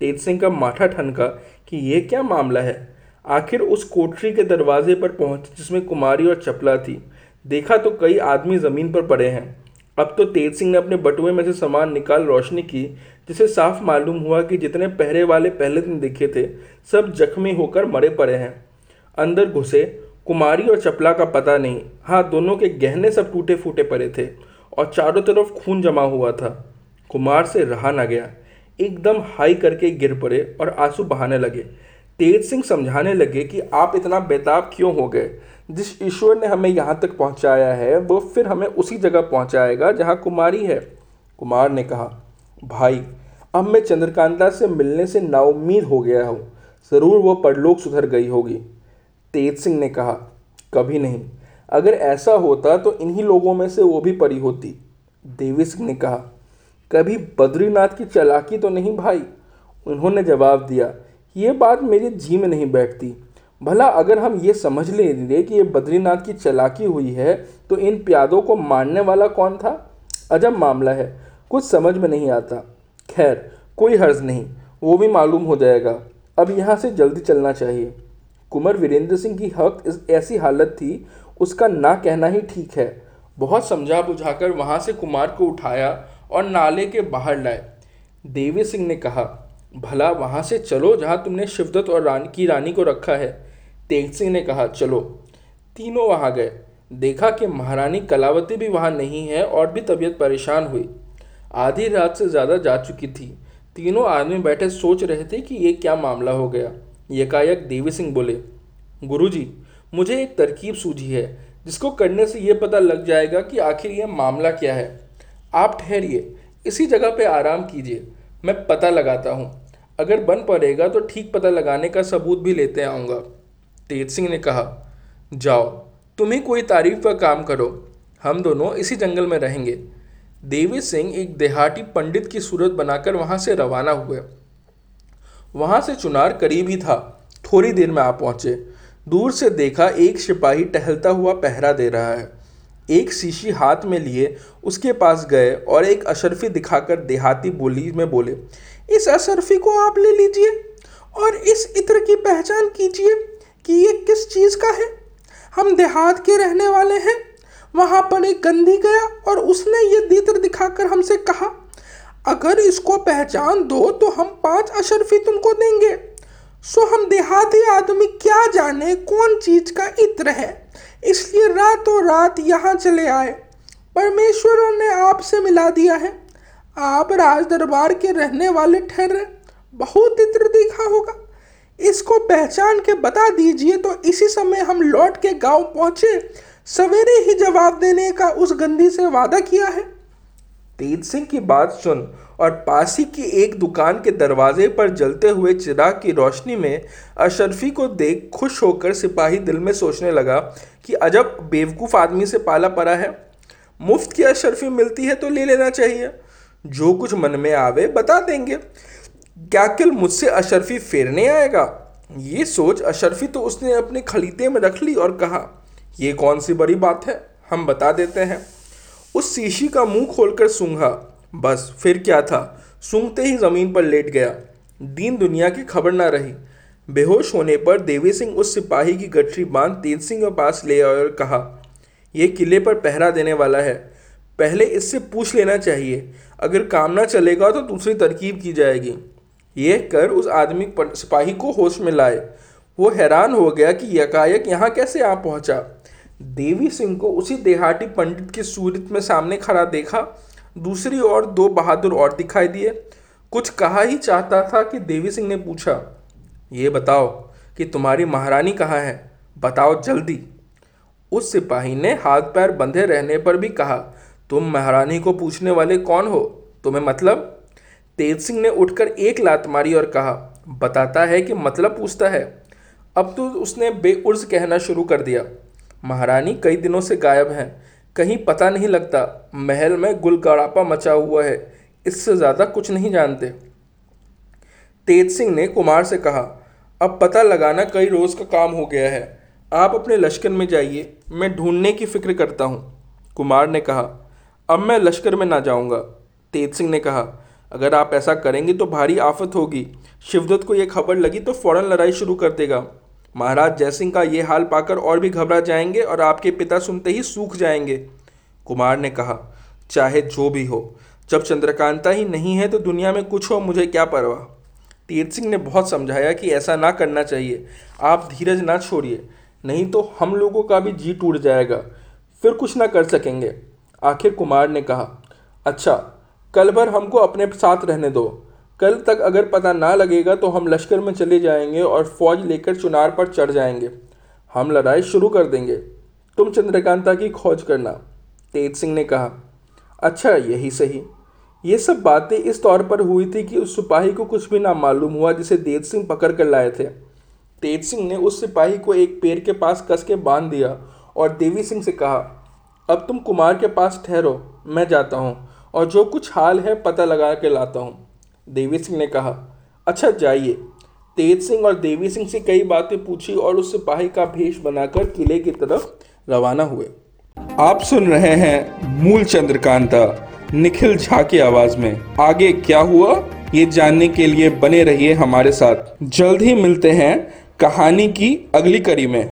तेज 0.00 0.20
सिंह 0.20 0.38
का 0.40 0.48
माथा 0.48 0.86
ठनका 0.86 1.26
कि 1.68 1.76
ये 1.92 2.00
क्या 2.00 2.22
मामला 2.22 2.60
है? 2.60 2.96
आखिर 3.24 3.60
उस 3.60 3.84
कोठरी 3.84 4.32
के 4.32 4.42
दरवाजे 4.44 4.94
पर 4.94 5.12
पहुँचे 5.12 5.54
जिसमें 5.56 5.84
कुमारी 5.84 6.26
और 6.26 6.42
चपला 6.42 6.76
थी। 6.76 7.02
देखा 7.44 7.76
तो 7.76 7.90
कई 7.90 8.18
आदमी 8.18 8.58
ज़मीन 8.58 8.92
पर 8.92 9.06
पड़े 9.06 9.28
हैं। 9.28 9.67
अब 9.98 10.14
तो 10.18 10.24
तेज 10.24 10.54
सिंह 10.54 10.70
ने 10.70 10.78
अपने 10.78 10.96
बटुए 10.96 11.32
में 11.32 11.44
से 11.44 11.52
सामान 11.52 11.92
निकाल 11.92 12.22
रोशनी 12.22 12.62
की, 12.62 12.84
जिसे 13.28 13.46
साफ़ 13.46 13.82
मालूम 13.82 14.18
हुआ 14.18 14.42
कि 14.42 14.56
जितने 14.56 14.86
पहरे 14.86 15.24
वाले 15.24 15.50
पहले 15.50 15.80
दिन 15.80 16.00
दिखे 16.00 16.28
थे, 16.28 16.48
सब 16.92 17.12
जख्मी 17.12 17.54
होकर 17.54 17.86
मरे 17.86 18.08
पड़े 18.08 18.34
हैं। 18.34 18.64
अंदर 19.18 19.46
घुसे, 19.46 20.00
कुमारी 20.26 20.62
और 20.62 20.80
चपला 20.80 21.12
का 21.12 21.24
पता 21.24 21.58
नहीं। 21.58 21.80
हाँ 22.02 22.30
दोनों 22.30 22.56
के 22.56 22.68
गहने 22.68 23.10
सब 23.10 23.32
टूटे 23.32 23.54
फूटे 23.54 23.82
पड़े 23.82 24.12
थे 24.18 24.28
और 24.78 24.92
चारों 24.94 25.22
तरफ़ 25.22 25.50
खून 25.50 25.82
जमा 25.82 26.02
हुआ 26.02 26.32
था। 26.32 26.74
कुमार 27.10 27.46
से 27.46 27.64
रहा 27.64 27.90
ना 27.90 28.04
गया। 28.04 28.30
एकदम 28.80 29.16
हाई 29.18 29.54
करके 29.54 29.90
गिर 29.90 30.14
पड़े 30.14 30.56
और 30.60 30.68
आँसू 30.68 31.04
बहाने 31.04 31.38
लगे। 31.38 31.87
तेज 32.18 32.44
सिंह 32.44 32.62
समझाने 32.62 33.14
लगे 33.14 33.44
कि 33.44 33.60
आप 33.60 33.92
इतना 33.96 34.20
बेताब 34.20 34.70
क्यों 34.74 34.94
हो 34.94 35.08
गए? 35.08 35.30
जिस 35.70 36.02
ईश्वर 36.02 36.38
ने 36.38 36.46
हमें 36.46 36.68
यहाँ 36.70 36.98
तक 37.02 37.16
पहुँचाया 37.16 37.72
है, 37.74 37.98
वो 37.98 38.18
फिर 38.20 38.46
हमें 38.46 38.66
उसी 38.66 38.96
जगह 38.98 39.20
पहुँचाएगा 39.20 39.92
जहाँ 39.92 40.16
कुमारी 40.16 40.64
है। 40.64 40.78
कुमार 41.38 41.70
ने 41.70 41.82
कहा, 41.84 42.04
भाई, 42.64 43.02
अब 43.54 43.68
मैं 43.68 43.80
चंद्रकांता 43.80 44.50
से 44.50 44.66
मिलने 44.66 45.06
से 45.06 45.20
नाउम्मीद 45.20 45.84
हो 45.84 46.00
गया 46.00 46.26
हूँ। 46.26 46.52
ज़रूर 46.92 47.20
वो 47.20 47.34
परलोक 47.34 47.78
सुधर 47.78 48.06
गई 48.06 48.28
होगी। 48.28 48.54
तेज 49.34 49.58
सिंह 49.58 49.78
ने 49.78 49.88
कहा, 49.88 50.12
कभी 50.74 50.98
नहीं। 50.98 51.20
अगर 51.68 51.92
ऐसा 51.92 52.32
होता 52.32 52.76
तो 52.76 52.92
इन्हीं 52.92 53.24
लोगों 53.24 53.54
में 53.54 53.68
से 53.68 53.82
वो 53.82 54.00
भी 54.00 54.12
परी 54.12 54.38
होती। 54.38 54.74
देवी 55.24 55.64
सिंह 55.64 55.86
ने 55.86 55.94
कहा, 55.94 56.16
कभी 56.90 57.16
बद्रीनाथ 57.38 57.88
की 57.88 58.04
चलाकी 58.04 58.58
तो 58.58 58.68
नहीं 58.68 58.96
भाई? 58.96 59.22
उन्होंने 59.86 60.22
जवाब 60.22 60.66
दिया 60.66 60.92
ये 61.38 61.52
बात 61.52 61.82
मेरे 61.82 62.10
जी 62.10 62.36
में 62.36 62.46
नहीं 62.48 62.70
बैठती। 62.72 63.14
भला 63.60 63.86
अगर 63.86 64.18
हम 64.18 64.38
ये 64.40 64.52
समझ 64.54 64.88
लेंगे 64.90 65.42
कि 65.42 65.54
ये 65.54 65.62
बद्रीनाथ 65.64 66.24
की 66.26 66.32
चलाकी 66.32 66.84
हुई 66.84 67.12
है 67.12 67.34
तो 67.70 67.76
इन 67.78 68.02
प्यादों 68.04 68.40
को 68.42 68.56
मारने 68.56 69.00
वाला 69.00 69.26
कौन 69.28 69.56
था? 69.56 69.90
अजब 70.32 70.58
मामला 70.58 70.92
है, 70.92 71.20
कुछ 71.50 71.64
समझ 71.64 71.96
में 71.96 72.08
नहीं 72.08 72.30
आता। 72.30 72.56
खैर, 73.08 73.50
कोई 73.78 73.96
हर्ज 73.96 74.22
नहीं, 74.22 74.44
वो 74.82 74.96
भी 74.98 75.08
मालूम 75.08 75.44
हो 75.44 75.56
जाएगा। 75.56 75.98
अब 76.38 76.50
यहाँ 76.50 76.76
से 76.76 76.90
जल्दी 76.90 77.20
चलना 77.20 77.52
चाहिए। 77.52 77.94
कुंवर 78.52 78.76
वीरेंद्र 78.76 79.16
सिंह 79.16 79.36
की 79.38 79.48
हक 79.48 79.82
इस, 79.86 80.00
ऐसी 80.10 80.36
हालत 80.36 80.76
थी, 80.80 81.06
उसका 81.40 81.68
ना 81.68 81.94
कहना 81.94 82.26
ही 82.26 82.40
ठीक 82.44 82.78
है। 82.78 83.02
बहुत 83.38 83.68
समझा 83.68 84.00
बुझाकर 84.02 84.50
वहाँ 84.50 84.78
से 84.78 84.92
कुमार 84.92 85.34
को 85.38 85.46
उठाया 85.46 85.90
और 86.30 86.44
नाले 86.44 86.86
के 86.86 87.00
बाहर 87.00 87.38
लाए। 87.38 87.64
देवी 88.26 88.64
सिंह 88.64 88.86
ने 88.86 88.96
कहा 88.96 89.22
भला 89.74 90.10
वहाँ 90.10 90.42
से 90.42 90.58
चलो 90.58 90.94
जहाँ 90.96 91.22
तुमने 91.24 91.46
शिवदत्त 91.46 91.88
और 91.90 92.02
रानी 92.02 92.28
की 92.28 92.46
रानी 92.46 92.72
को 92.72 92.82
रखा 92.82 93.12
है। 93.12 93.30
तेज 93.88 94.12
सिंह 94.14 94.30
ने 94.30 94.40
कहा, 94.40 94.66
चलो। 94.66 95.00
तीनों 95.76 96.08
वहाँ 96.08 96.32
गए। 96.34 96.50
देखा 96.92 97.30
कि 97.30 97.46
महारानी 97.46 98.00
कलावती 98.00 98.56
भी 98.56 98.68
वहाँ 98.68 98.90
नहीं 98.90 99.26
है 99.28 99.44
और 99.44 99.70
भी 99.72 99.80
तबीयत 99.80 100.16
परेशान 100.18 100.66
हुई। 100.66 100.88
आधी 101.56 101.88
रात 101.88 102.16
से 102.16 102.28
ज़्यादा 102.28 102.56
जा 102.56 102.76
चुकी 102.76 103.08
थी। 103.08 103.26
तीनों 103.76 104.06
आदमी 104.06 104.38
बैठे 104.38 104.68
सोच 104.70 105.02
रहे 105.04 105.24
थे 105.24 105.40
कि 105.40 105.54
ये 105.54 105.72
क्या 105.72 105.96
मामला 105.96 106.32
हो 106.32 106.48
गया। 106.48 106.72
एकाएक 107.14 107.66
देवी 107.68 107.90
सिंह 107.90 108.12
बोले, 108.14 108.34
गुरुजी, 109.04 109.46
मुझे 109.94 110.20
एक 110.22 110.36
तरकीब 110.38 110.74
सूझी 110.74 111.10
है, 111.12 111.26
जिसको 111.66 111.90
करने 111.90 112.26
से 112.26 112.40
ये 112.40 112.54
पता 112.54 112.78
लग 112.78 113.04
जाएगा 113.04 113.40
कि 113.40 113.58
आखिर 113.58 113.90
ये 113.90 114.06
मामला 114.06 114.50
क्या 114.50 114.74
है। 114.74 115.00
आप 115.54 115.78
ठहरिए, 115.80 116.34
इसी 116.66 116.86
जगह 116.86 117.10
पे 117.10 117.24
आराम 117.24 117.62
कीजिए। 117.62 118.06
मैं 118.44 118.54
पता 118.66 118.90
लगाता 118.90 119.30
हूँ। 119.30 119.50
अगर 119.98 120.24
बन 120.24 120.44
पड़ेगा 120.44 120.88
तो 120.88 121.00
ठीक 121.00 121.32
पता 121.32 121.50
लगाने 121.50 121.88
का 121.88 122.02
सबूत 122.02 122.38
भी 122.38 122.54
लेते 122.54 122.82
आऊँगा। 122.82 123.18
तेज 123.88 124.10
सिंह 124.10 124.28
ने 124.28 124.38
कहा, 124.38 124.92
जाओ 125.34 125.68
तुम 126.18 126.32
ही 126.32 126.38
कोई 126.40 126.62
तारीफ़ 126.62 127.00
का 127.00 127.12
काम 127.12 127.42
करो। 127.42 127.68
हम 128.22 128.42
दोनों 128.42 128.74
इसी 128.74 128.96
जंगल 128.96 129.26
में 129.26 129.38
रहेंगे। 129.38 129.72
देवी 130.44 130.80
सिंह 130.80 131.14
एक 131.14 131.36
देहाती 131.36 131.82
पंडित 131.94 132.26
की 132.26 132.40
सूरत 132.40 132.72
बनाकर 132.72 133.16
वहाँ 133.16 133.38
से 133.38 133.54
रवाना 133.54 133.90
हुए। 133.90 134.20
वहाँ 135.54 135.80
से 135.80 135.94
चुनार 135.94 136.32
करीब 136.32 136.68
ही 136.68 136.76
था। 136.76 136.96
थोड़ी 137.44 137.72
देर 137.72 137.90
में 137.90 138.02
आ 138.02 138.10
पहुँचे। 138.10 138.54
दूर 139.06 139.32
से 139.32 139.50
देखा 139.50 139.88
एक 139.88 140.18
सिपाही 140.20 140.64
टहलता 140.64 141.10
हुआ 141.10 141.32
पहरा 141.32 141.72
दे 141.72 141.88
रहा 141.88 142.12
है। 142.14 142.37
एक 142.90 143.12
शीशी 143.12 143.50
हाथ 143.50 143.84
में 143.84 143.98
लिए, 143.98 144.36
उसके 144.64 144.92
पास 144.92 145.26
गए 145.30 145.54
और 145.68 145.84
एक 145.84 146.04
अशरफी 146.04 146.48
दिखाकर 146.48 146.96
देहाती 146.96 147.50
बोली 147.50 147.90
में 147.92 148.10
बोले, 148.10 148.36
इस 148.90 149.08
अशरफी 149.08 149.56
को 149.56 149.78
आप 149.78 149.98
ले 149.98 150.10
लीजिए 150.10 150.50
और 151.16 151.36
इस 151.36 151.72
इत्र 151.76 151.98
की 151.98 152.14
पहचान 152.16 152.68
कीजिए 152.68 153.14
कि 153.64 153.72
ये 153.74 153.92
किस 154.06 154.28
चीज़ 154.28 154.56
का 154.56 154.68
है। 154.68 154.86
हम 155.56 155.74
देहात 155.76 156.24
के 156.26 156.36
रहने 156.36 156.68
वाले 156.68 156.94
हैं। 156.94 157.16
वहाँ 157.74 158.02
पर 158.02 158.24
एक 158.24 158.42
गंदी 158.42 158.76
गया 158.76 159.02
और 159.28 159.38
उसने 159.38 159.78
ये 159.84 160.00
दीत्र 160.06 160.38
दिखाकर 160.38 160.86
हमसे 160.86 161.16
कहा, 161.16 161.46
अगर 162.28 162.58
इसको 162.58 162.96
पहचान 162.96 163.62
दो 163.64 163.90
तो 163.90 164.10
हम 164.10 164.28
पाँच 164.44 164.70
अशरफी 164.70 165.18
तुमको 165.18 165.52
देंगे। 165.52 165.96
सो 166.64 166.86
हम 166.86 167.08
देहाती 167.08 167.62
आदमी 167.70 168.06
क्या 168.22 168.46
जाने 168.46 168.94
कौन 168.94 169.38
चीज़ 169.40 169.72
का 169.72 169.86
इत्र 169.98 170.28
है? 170.30 170.67
इसलिए 171.02 171.48
रातों 171.48 172.02
रात 172.04 172.40
यहाँ 172.40 172.74
चले 172.74 173.06
आए। 173.06 173.30
परमेश्वर 173.96 174.76
ने 174.76 174.88
आपसे 175.02 175.40
मिला 175.40 175.68
दिया 175.70 175.94
है। 175.94 176.12
आप 176.76 177.12
राज 177.12 177.44
दरबार 177.46 177.94
के 177.94 178.12
रहने 178.12 178.48
वाले 178.48 178.80
ठहरे 178.80 179.26
बहुत 179.74 180.20
इत्र 180.20 180.48
दिखा 180.48 180.84
होगा। 180.84 181.14
इसको 181.78 182.18
पहचान 182.18 182.80
के 182.80 182.94
बता 182.94 183.28
दीजिए 183.28 183.76
तो 183.76 183.94
इसी 184.04 184.28
समय 184.28 184.60
हम 184.60 184.82
लौट 184.82 185.16
के 185.16 185.32
गाँव 185.36 185.62
पहुँचे। 185.74 186.18
सवेरे 186.66 187.12
ही 187.24 187.34
जवाब 187.34 187.78
देने 187.80 188.10
का 188.12 188.28
उस 188.28 188.52
गंदी 188.52 188.88
से 188.90 189.06
वादा 189.06 189.40
किया 189.40 189.66
है। 189.66 189.82
तेज 190.78 191.04
सिंह 191.04 191.24
की 191.24 191.40
बात 191.42 191.72
सुन 191.74 192.00
और 192.38 192.50
पासी 192.66 193.04
की 193.04 193.22
एक 193.42 193.54
दुकान 193.54 194.00
के 194.02 194.10
दरवाजे 194.10 194.68
पर 194.68 194.88
जलते 194.88 195.28
हुए 195.28 195.54
चिराग 195.54 196.00
की 196.02 196.12
रोशनी 196.12 196.56
में 196.56 196.84
अशरफी 197.18 197.70
को 197.70 197.86
देख 197.86 198.30
खुश 198.34 198.62
होकर 198.62 198.92
सिपाही 198.94 199.36
दिल 199.36 199.58
में 199.58 199.72
सोचने 199.72 200.10
लगा 200.10 200.38
कि 200.84 200.94
अजब 200.94 201.36
बेवकूफ़ 201.50 201.96
आदमी 201.96 202.26
से 202.26 202.38
पाला 202.38 202.68
पड़ा 202.68 202.94
है। 202.94 203.10
मुफ़्त 203.80 204.12
की 204.12 204.22
अशरफी 204.22 204.68
मिलती 204.68 205.04
है 205.04 205.14
तो 205.14 205.28
ले 205.28 205.44
लेना 205.44 205.70
चाहिए। 205.70 206.10
जो 206.66 206.92
कुछ 206.92 207.14
मन 207.14 207.30
में 207.30 207.52
आवे 207.54 207.86
बता 207.86 208.20
देंगे। 208.20 208.54
क्या 208.54 209.66
कल 209.66 209.90
मुझसे 209.90 210.28
अशरफी 210.28 210.78
फेरने 210.78 211.26
आएगा? 211.26 211.84
ये 212.18 212.44
सोच 212.44 212.82
अशरफी 212.82 213.26
तो 213.26 213.40
उसने 213.40 213.72
अपने 213.72 214.00
खलीते 214.00 214.48
में 214.48 214.60
रख 214.60 214.82
ली 214.82 214.94
और 214.94 215.12
कहा, 215.12 215.64
ये 216.00 216.12
कौन 216.12 216.40
सी 216.40 216.54
बड़ी 216.54 216.74
बात 216.74 217.06
है? 217.08 217.20
हम 217.50 217.66
बता 217.66 217.92
देते 217.92 218.20
हैं। 218.20 218.46
उस 219.14 219.34
शीशी 219.34 219.68
का 219.68 219.84
मुँह 219.84 220.06
खोलकर 220.06 220.48
सूंघा। 220.48 221.14
बस, 221.34 221.74
फिर 221.78 221.98
क्या 221.98 222.22
था? 222.22 222.64
सूंघते 222.82 223.22
ही 223.22 223.36
ज़मीन 223.36 223.72
पर 223.72 223.84
लेट 223.84 224.10
गया। 224.10 224.34
दीन 224.82 225.16
दुनिया 225.16 225.48
की 225.48 225.62
खबर 225.62 225.92
ना 225.92 226.08
रही। 226.08 226.32
बेहोश 226.88 227.34
होने 227.34 227.56
पर 227.56 227.80
देवी 227.80 228.12
सिंह 228.12 228.34
उस 228.34 228.54
सिपाही 228.54 228.94
की 228.96 229.06
गठरी 229.06 229.44
बाँध 229.44 229.72
तेज 229.72 230.00
सिंह 230.02 230.20
के 230.20 230.30
पास 230.30 230.62
ले 230.64 230.80
आए 230.80 230.96
और 230.96 231.08
कहा 231.08 231.62
यह 232.14 232.34
किले 232.38 232.60
पर 232.60 232.74
पहरा 232.74 233.10
देने 233.10 233.32
वाला 233.32 233.58
है। 233.58 233.74
पहले 234.38 234.64
इससे 234.64 234.98
पूछ 234.98 235.34
लेना 235.34 235.56
चाहिए। 235.56 236.12
अगर 236.40 236.64
काम 236.64 236.92
ना 236.92 237.04
चलेगा 237.04 237.50
तो 237.50 237.60
दूसरी 237.60 237.94
तरकीब 237.94 238.40
की 238.40 238.52
जाएगी 238.52 238.94
यह 239.56 239.88
कर 239.92 240.08
उस 240.08 240.26
आदमी 240.28 240.68
सिपाही 240.80 241.32
को 241.32 241.52
होश 241.52 241.80
में 241.80 241.92
लाए। 241.92 242.28
वो 242.78 242.90
हैरान 242.90 243.32
हो 243.32 243.50
गया 243.50 243.72
कि 243.72 243.98
यकायक 243.98 244.44
यहाँ 244.46 244.70
कैसे 244.70 245.00
आ 245.00 245.14
पहुँचा। 245.14 245.60
देवी 246.22 246.68
सिंह 246.68 246.96
को 246.98 247.10
उसी 247.10 247.36
देहाती 247.36 247.86
पंडित 247.86 248.30
की 248.30 248.42
सूरत 248.42 248.88
में 248.92 249.00
सामने 249.00 249.36
खड़ा 249.36 249.64
देखा 249.64 250.00
दूसरी 250.58 251.00
ओर 251.00 251.26
दो 251.26 251.48
बहादुर 251.50 251.94
और 251.94 252.14
दिखाई 252.16 252.48
दिए। 252.48 252.70
कुछ 253.32 253.48
कहा 253.50 253.80
ही 253.80 253.96
चाहता 253.98 254.42
था 254.48 254.62
कि 254.62 254.78
देवी 254.80 255.10
सिंह 255.10 255.28
ने 255.28 255.36
पूछा, 255.36 255.80
ये 256.52 256.70
बताओ 256.70 257.06
कि 257.56 257.64
तुम्हारी 257.64 258.04
महारानी 258.04 258.52
कहाँ 258.52 258.78
है? 258.78 259.10
बताओ 259.36 259.80
जल्दी। 259.82 260.18
उस 261.12 261.30
सिपाही 261.32 261.74
ने 261.74 261.92
हाथ 261.96 262.22
पैर 262.34 262.52
बंधे 262.52 262.84
रहने 262.86 263.18
पर 263.18 263.36
भी 263.36 263.48
कहा, 263.50 263.76
तुम 264.30 264.50
महारानी 264.52 264.98
को 265.00 265.12
पूछने 265.12 265.50
वाले 265.50 265.76
कौन 265.78 266.06
हो? 266.06 266.20
तुम्हें 266.64 266.82
मतलब? 266.82 267.34
तेज 267.98 268.20
सिंह 268.20 268.40
ने 268.40 268.48
उठकर 268.50 268.88
एक 268.88 269.20
लात 269.20 269.46
मारी 269.46 269.74
और 269.74 269.86
कहा, 269.86 270.12
बताता 270.50 271.04
है 271.04 271.20
कि 271.22 271.34
मतलब 271.34 271.76
पूछता 271.78 272.08
है। 272.08 272.22
अब 272.96 273.12
तो 273.16 273.28
उसने 273.32 273.70
बेउर्ज 273.72 274.24
कहना 274.24 274.58
शुरू 274.58 274.84
कर 274.84 275.02
दिया, 275.02 275.24
महारानी 275.84 276.34
कई 276.34 276.56
दिनों 276.56 276.80
से 276.80 276.96
गायब 276.96 277.30
हैं। 277.32 277.50
कहीं 277.96 278.16
पता 278.24 278.48
नहीं 278.50 278.68
लगता, 278.68 279.30
महल 279.34 279.76
में 279.76 280.00
गुलगड़ापा 280.00 280.62
मचा 280.64 280.92
हुआ 280.92 281.24
है, 281.24 281.36
इससे 281.86 282.16
ज़्यादा 282.16 282.44
कुछ 282.46 282.70
नहीं 282.70 282.90
जानते। 282.92 283.28
तेज 284.88 285.10
सिंह 285.12 285.34
ने 285.34 285.46
कुमार 285.48 285.84
से 285.84 285.98
कहा, 285.98 286.20
अब 286.80 286.98
पता 287.02 287.22
लगाना 287.22 287.64
कई 287.64 287.86
रोज़ 287.88 288.16
का 288.16 288.24
काम 288.26 288.52
हो 288.52 288.66
गया 288.66 288.88
है, 288.90 289.18
आप 289.52 289.74
अपने 289.74 289.96
लश्कर 289.96 290.28
में 290.30 290.46
जाइए, 290.48 290.92
मैं 291.10 291.34
ढूँढने 291.36 291.72
की 291.72 291.86
फ़िक्र 291.86 292.12
करता 292.14 292.44
हूँ। 292.44 293.12
कुमार 293.16 293.48
ने 293.50 293.60
कहा, 293.60 293.82
अब 294.48 294.58
मैं 294.60 294.78
लश्कर 294.78 295.16
में 295.16 295.26
ना 295.26 295.40
जाऊँगा। 295.40 295.78
तेज 296.34 296.54
सिंह 296.54 296.70
ने 296.70 296.78
कहा, 296.80 297.06
अगर 297.52 297.74
आप 297.74 297.90
ऐसा 297.94 298.14
करेंगे 298.14 298.52
तो 298.52 298.66
भारी 298.66 298.98
आफत 299.00 299.34
होगी, 299.34 299.66
शिवदत्त 300.04 300.46
को 300.46 300.54
यह 300.54 300.66
खबर 300.66 300.96
लगी 300.96 301.20
तो 301.20 301.32
फ़ौरन 301.34 301.64
लड़ाई 301.64 301.92
शुरू 301.92 302.14
कर 302.14 302.32
देगा। 302.32 302.58
महाराज 303.18 303.56
जयसिंह 303.58 303.90
का 303.92 304.02
ये 304.02 304.22
हाल 304.22 304.44
पाकर 304.44 304.78
और 304.78 305.00
भी 305.00 305.08
घबरा 305.10 305.40
जाएँगे 305.40 305.80
और 305.80 306.00
आपके 306.00 306.30
पिता 306.30 306.58
सुनते 306.58 306.90
ही 306.90 307.02
सूख 307.02 307.36
जाएँगे। 307.36 307.76
कुमार 308.46 308.78
ने 308.78 308.90
कहा, 308.90 309.18
चाहे 309.70 310.00
जो 310.00 310.28
भी 310.30 310.44
हो, 310.46 310.74
जब 311.10 311.22
चंद्रकांता 311.22 311.90
ही 311.90 312.04
नहीं 312.04 312.34
है 312.36 312.48
तो 312.48 312.58
दुनिया 312.58 312.92
में 312.92 313.04
कुछ 313.04 313.30
हो, 313.30 313.40
मुझे 313.40 313.66
क्या 313.66 313.84
परवाह? 313.84 314.18
तीर्थ 314.88 315.10
सिंह 315.10 315.28
ने 315.28 315.36
बहुत 315.36 315.70
समझाया 315.70 316.12
कि 316.12 316.30
ऐसा 316.30 316.56
ना 316.56 316.70
करना 316.70 317.02
चाहिए। 317.02 317.46
आप 317.80 318.08
धीरज 318.12 318.40
ना 318.40 318.56
छोड़िए, 318.58 319.08
नहीं 319.44 319.70
तो 319.70 319.80
हम 320.00 320.14
लोगों 320.16 320.42
का 320.42 320.60
भी 320.60 320.72
जी 320.72 320.94
टूट 320.94 321.18
जाएगा। 321.18 321.62
फिर 322.22 322.32
कुछ 322.32 322.56
ना 322.56 322.66
कर 322.66 322.84
सकेंगे। 322.84 323.34
आखिर 323.82 324.14
कुमार 324.14 324.48
ने 324.48 324.62
कहा 324.62 325.02
अच्छा 325.46 325.74
कल 326.34 326.50
भर 326.50 326.68
हमको 326.68 326.98
अपने 326.98 327.26
साथ 327.26 327.64
रहने 327.64 327.90
दो। 327.90 328.24
कल 328.60 328.74
तक 328.86 329.00
अगर 329.00 329.26
पता 329.28 329.52
ना 329.52 329.74
लगेगा 329.74 330.14
तो 330.14 330.28
हम 330.28 330.46
लश्कर 330.48 330.80
में 330.80 330.92
चले 330.92 331.18
जाएँगे 331.20 331.62
और 331.62 331.84
फौज 331.88 332.24
लेकर 332.26 332.56
चुनार 332.56 332.90
पर 332.90 333.08
चढ़ 333.08 333.30
जाएँगे। 333.30 333.70
हम 334.32 334.50
लड़ाई 334.50 334.82
शुरू 334.82 335.08
कर 335.08 335.24
देंगे। 335.24 335.56
तुम 336.18 336.30
चंद्रकांता 336.30 336.94
की 336.94 337.08
खोज 337.08 337.42
करना, 337.42 337.72
तेज 338.34 338.56
सिंह 338.56 338.74
ने 338.74 338.84
कहा। 338.84 339.10
अच्छा 339.82 340.10
यही 340.10 340.50
सही। 340.50 340.82
ये 341.44 341.58
सब 341.58 341.82
बातें 341.82 342.16
इस 342.16 342.42
तौर 342.42 342.62
पर 342.62 342.80
हुई 342.80 343.10
थी 343.14 343.22
कि 343.22 343.36
उस 343.36 343.56
सिपाही 343.56 343.92
को 343.92 344.04
कुछ 344.04 344.28
भी 344.30 344.38
ना 344.38 344.54
मालूम 344.54 344.92
हुआ 344.92 345.12
जिसे 345.12 345.36
तेज 345.36 345.64
सिंह 345.64 345.86
पकड़ 345.86 346.12
कर 346.12 346.26
लाए 346.26 346.50
थे। 346.50 346.64
तेज 347.42 347.64
सिंह 347.64 347.88
ने 347.88 347.96
उस 347.96 348.20
सिपाही 348.20 348.58
को 348.58 348.74
एक 348.74 349.00
पेड़ 349.02 349.18
के 349.20 349.32
पास 349.32 349.66
कस 349.70 349.84
के 349.84 349.96
बाँध 349.96 350.30
दिया 350.30 350.56
और 350.96 351.16
देवी 351.16 351.42
सिंह 351.42 351.62
से 351.62 351.72
कहा, 351.72 351.98
अब 352.68 352.84
तुम 352.88 352.98
कुमार 352.98 353.34
के 353.34 353.46
पास 353.46 353.82
ठहरो, 353.86 354.42
मैं 354.46 354.68
जाता 354.68 354.96
हूँ 354.96 355.28
और 355.54 355.66
जो 355.66 355.84
कुछ 355.84 356.10
हाल 356.12 356.40
है 356.40 356.62
पता 356.62 356.84
लगा 356.84 357.14
के 357.14 357.28
लाता 357.28 357.60
हूँ। 357.60 357.87
देवी 358.28 358.58
सिंह 358.58 358.78
ने 358.78 358.86
कहा 358.86 359.12
अच्छा 359.66 359.90
जाइए। 359.90 360.32
तेज 360.96 361.22
सिंह 361.22 361.40
और 361.40 361.54
देवी 361.54 361.88
सिंह 361.88 362.08
से 362.08 362.20
कई 362.20 362.42
बातें 362.42 362.84
पूछी 362.84 363.14
और 363.14 363.36
उस 363.36 363.52
सिपाही 363.52 363.88
का 363.88 364.04
भेष 364.04 364.38
बनाकर 364.38 364.84
किले 364.86 365.18
की 365.18 365.30
तरफ़ 365.30 365.66
रवाना 366.10 366.42
हुए। 366.42 366.66
आप 367.38 367.60
सुन 367.60 367.86
रहे 367.86 368.14
हैं 368.14 368.66
मूल 368.82 369.04
चंद्रकांता, 369.04 370.10
निखिल 370.34 370.76
झा 370.76 371.02
की 371.02 371.18
आवाज़ 371.18 371.56
में। 371.56 371.80
आगे 372.00 372.32
क्या 372.32 372.60
हुआ, 372.60 372.92
ये 373.34 373.46
जानने 373.46 373.88
के 373.88 374.06
लिए 374.06 374.30
बने 374.30 374.62
रहिए 374.64 374.92
हमारे 374.92 375.32
साथ। 375.32 375.56
जल्द 375.82 376.22
ही 376.22 376.34
मिलते 376.34 376.70
हैं 376.70 376.96
कहानी 377.40 377.88
की 377.88 378.30
अगली 378.34 378.60
कड़ी 378.60 378.86
में। 378.86 379.06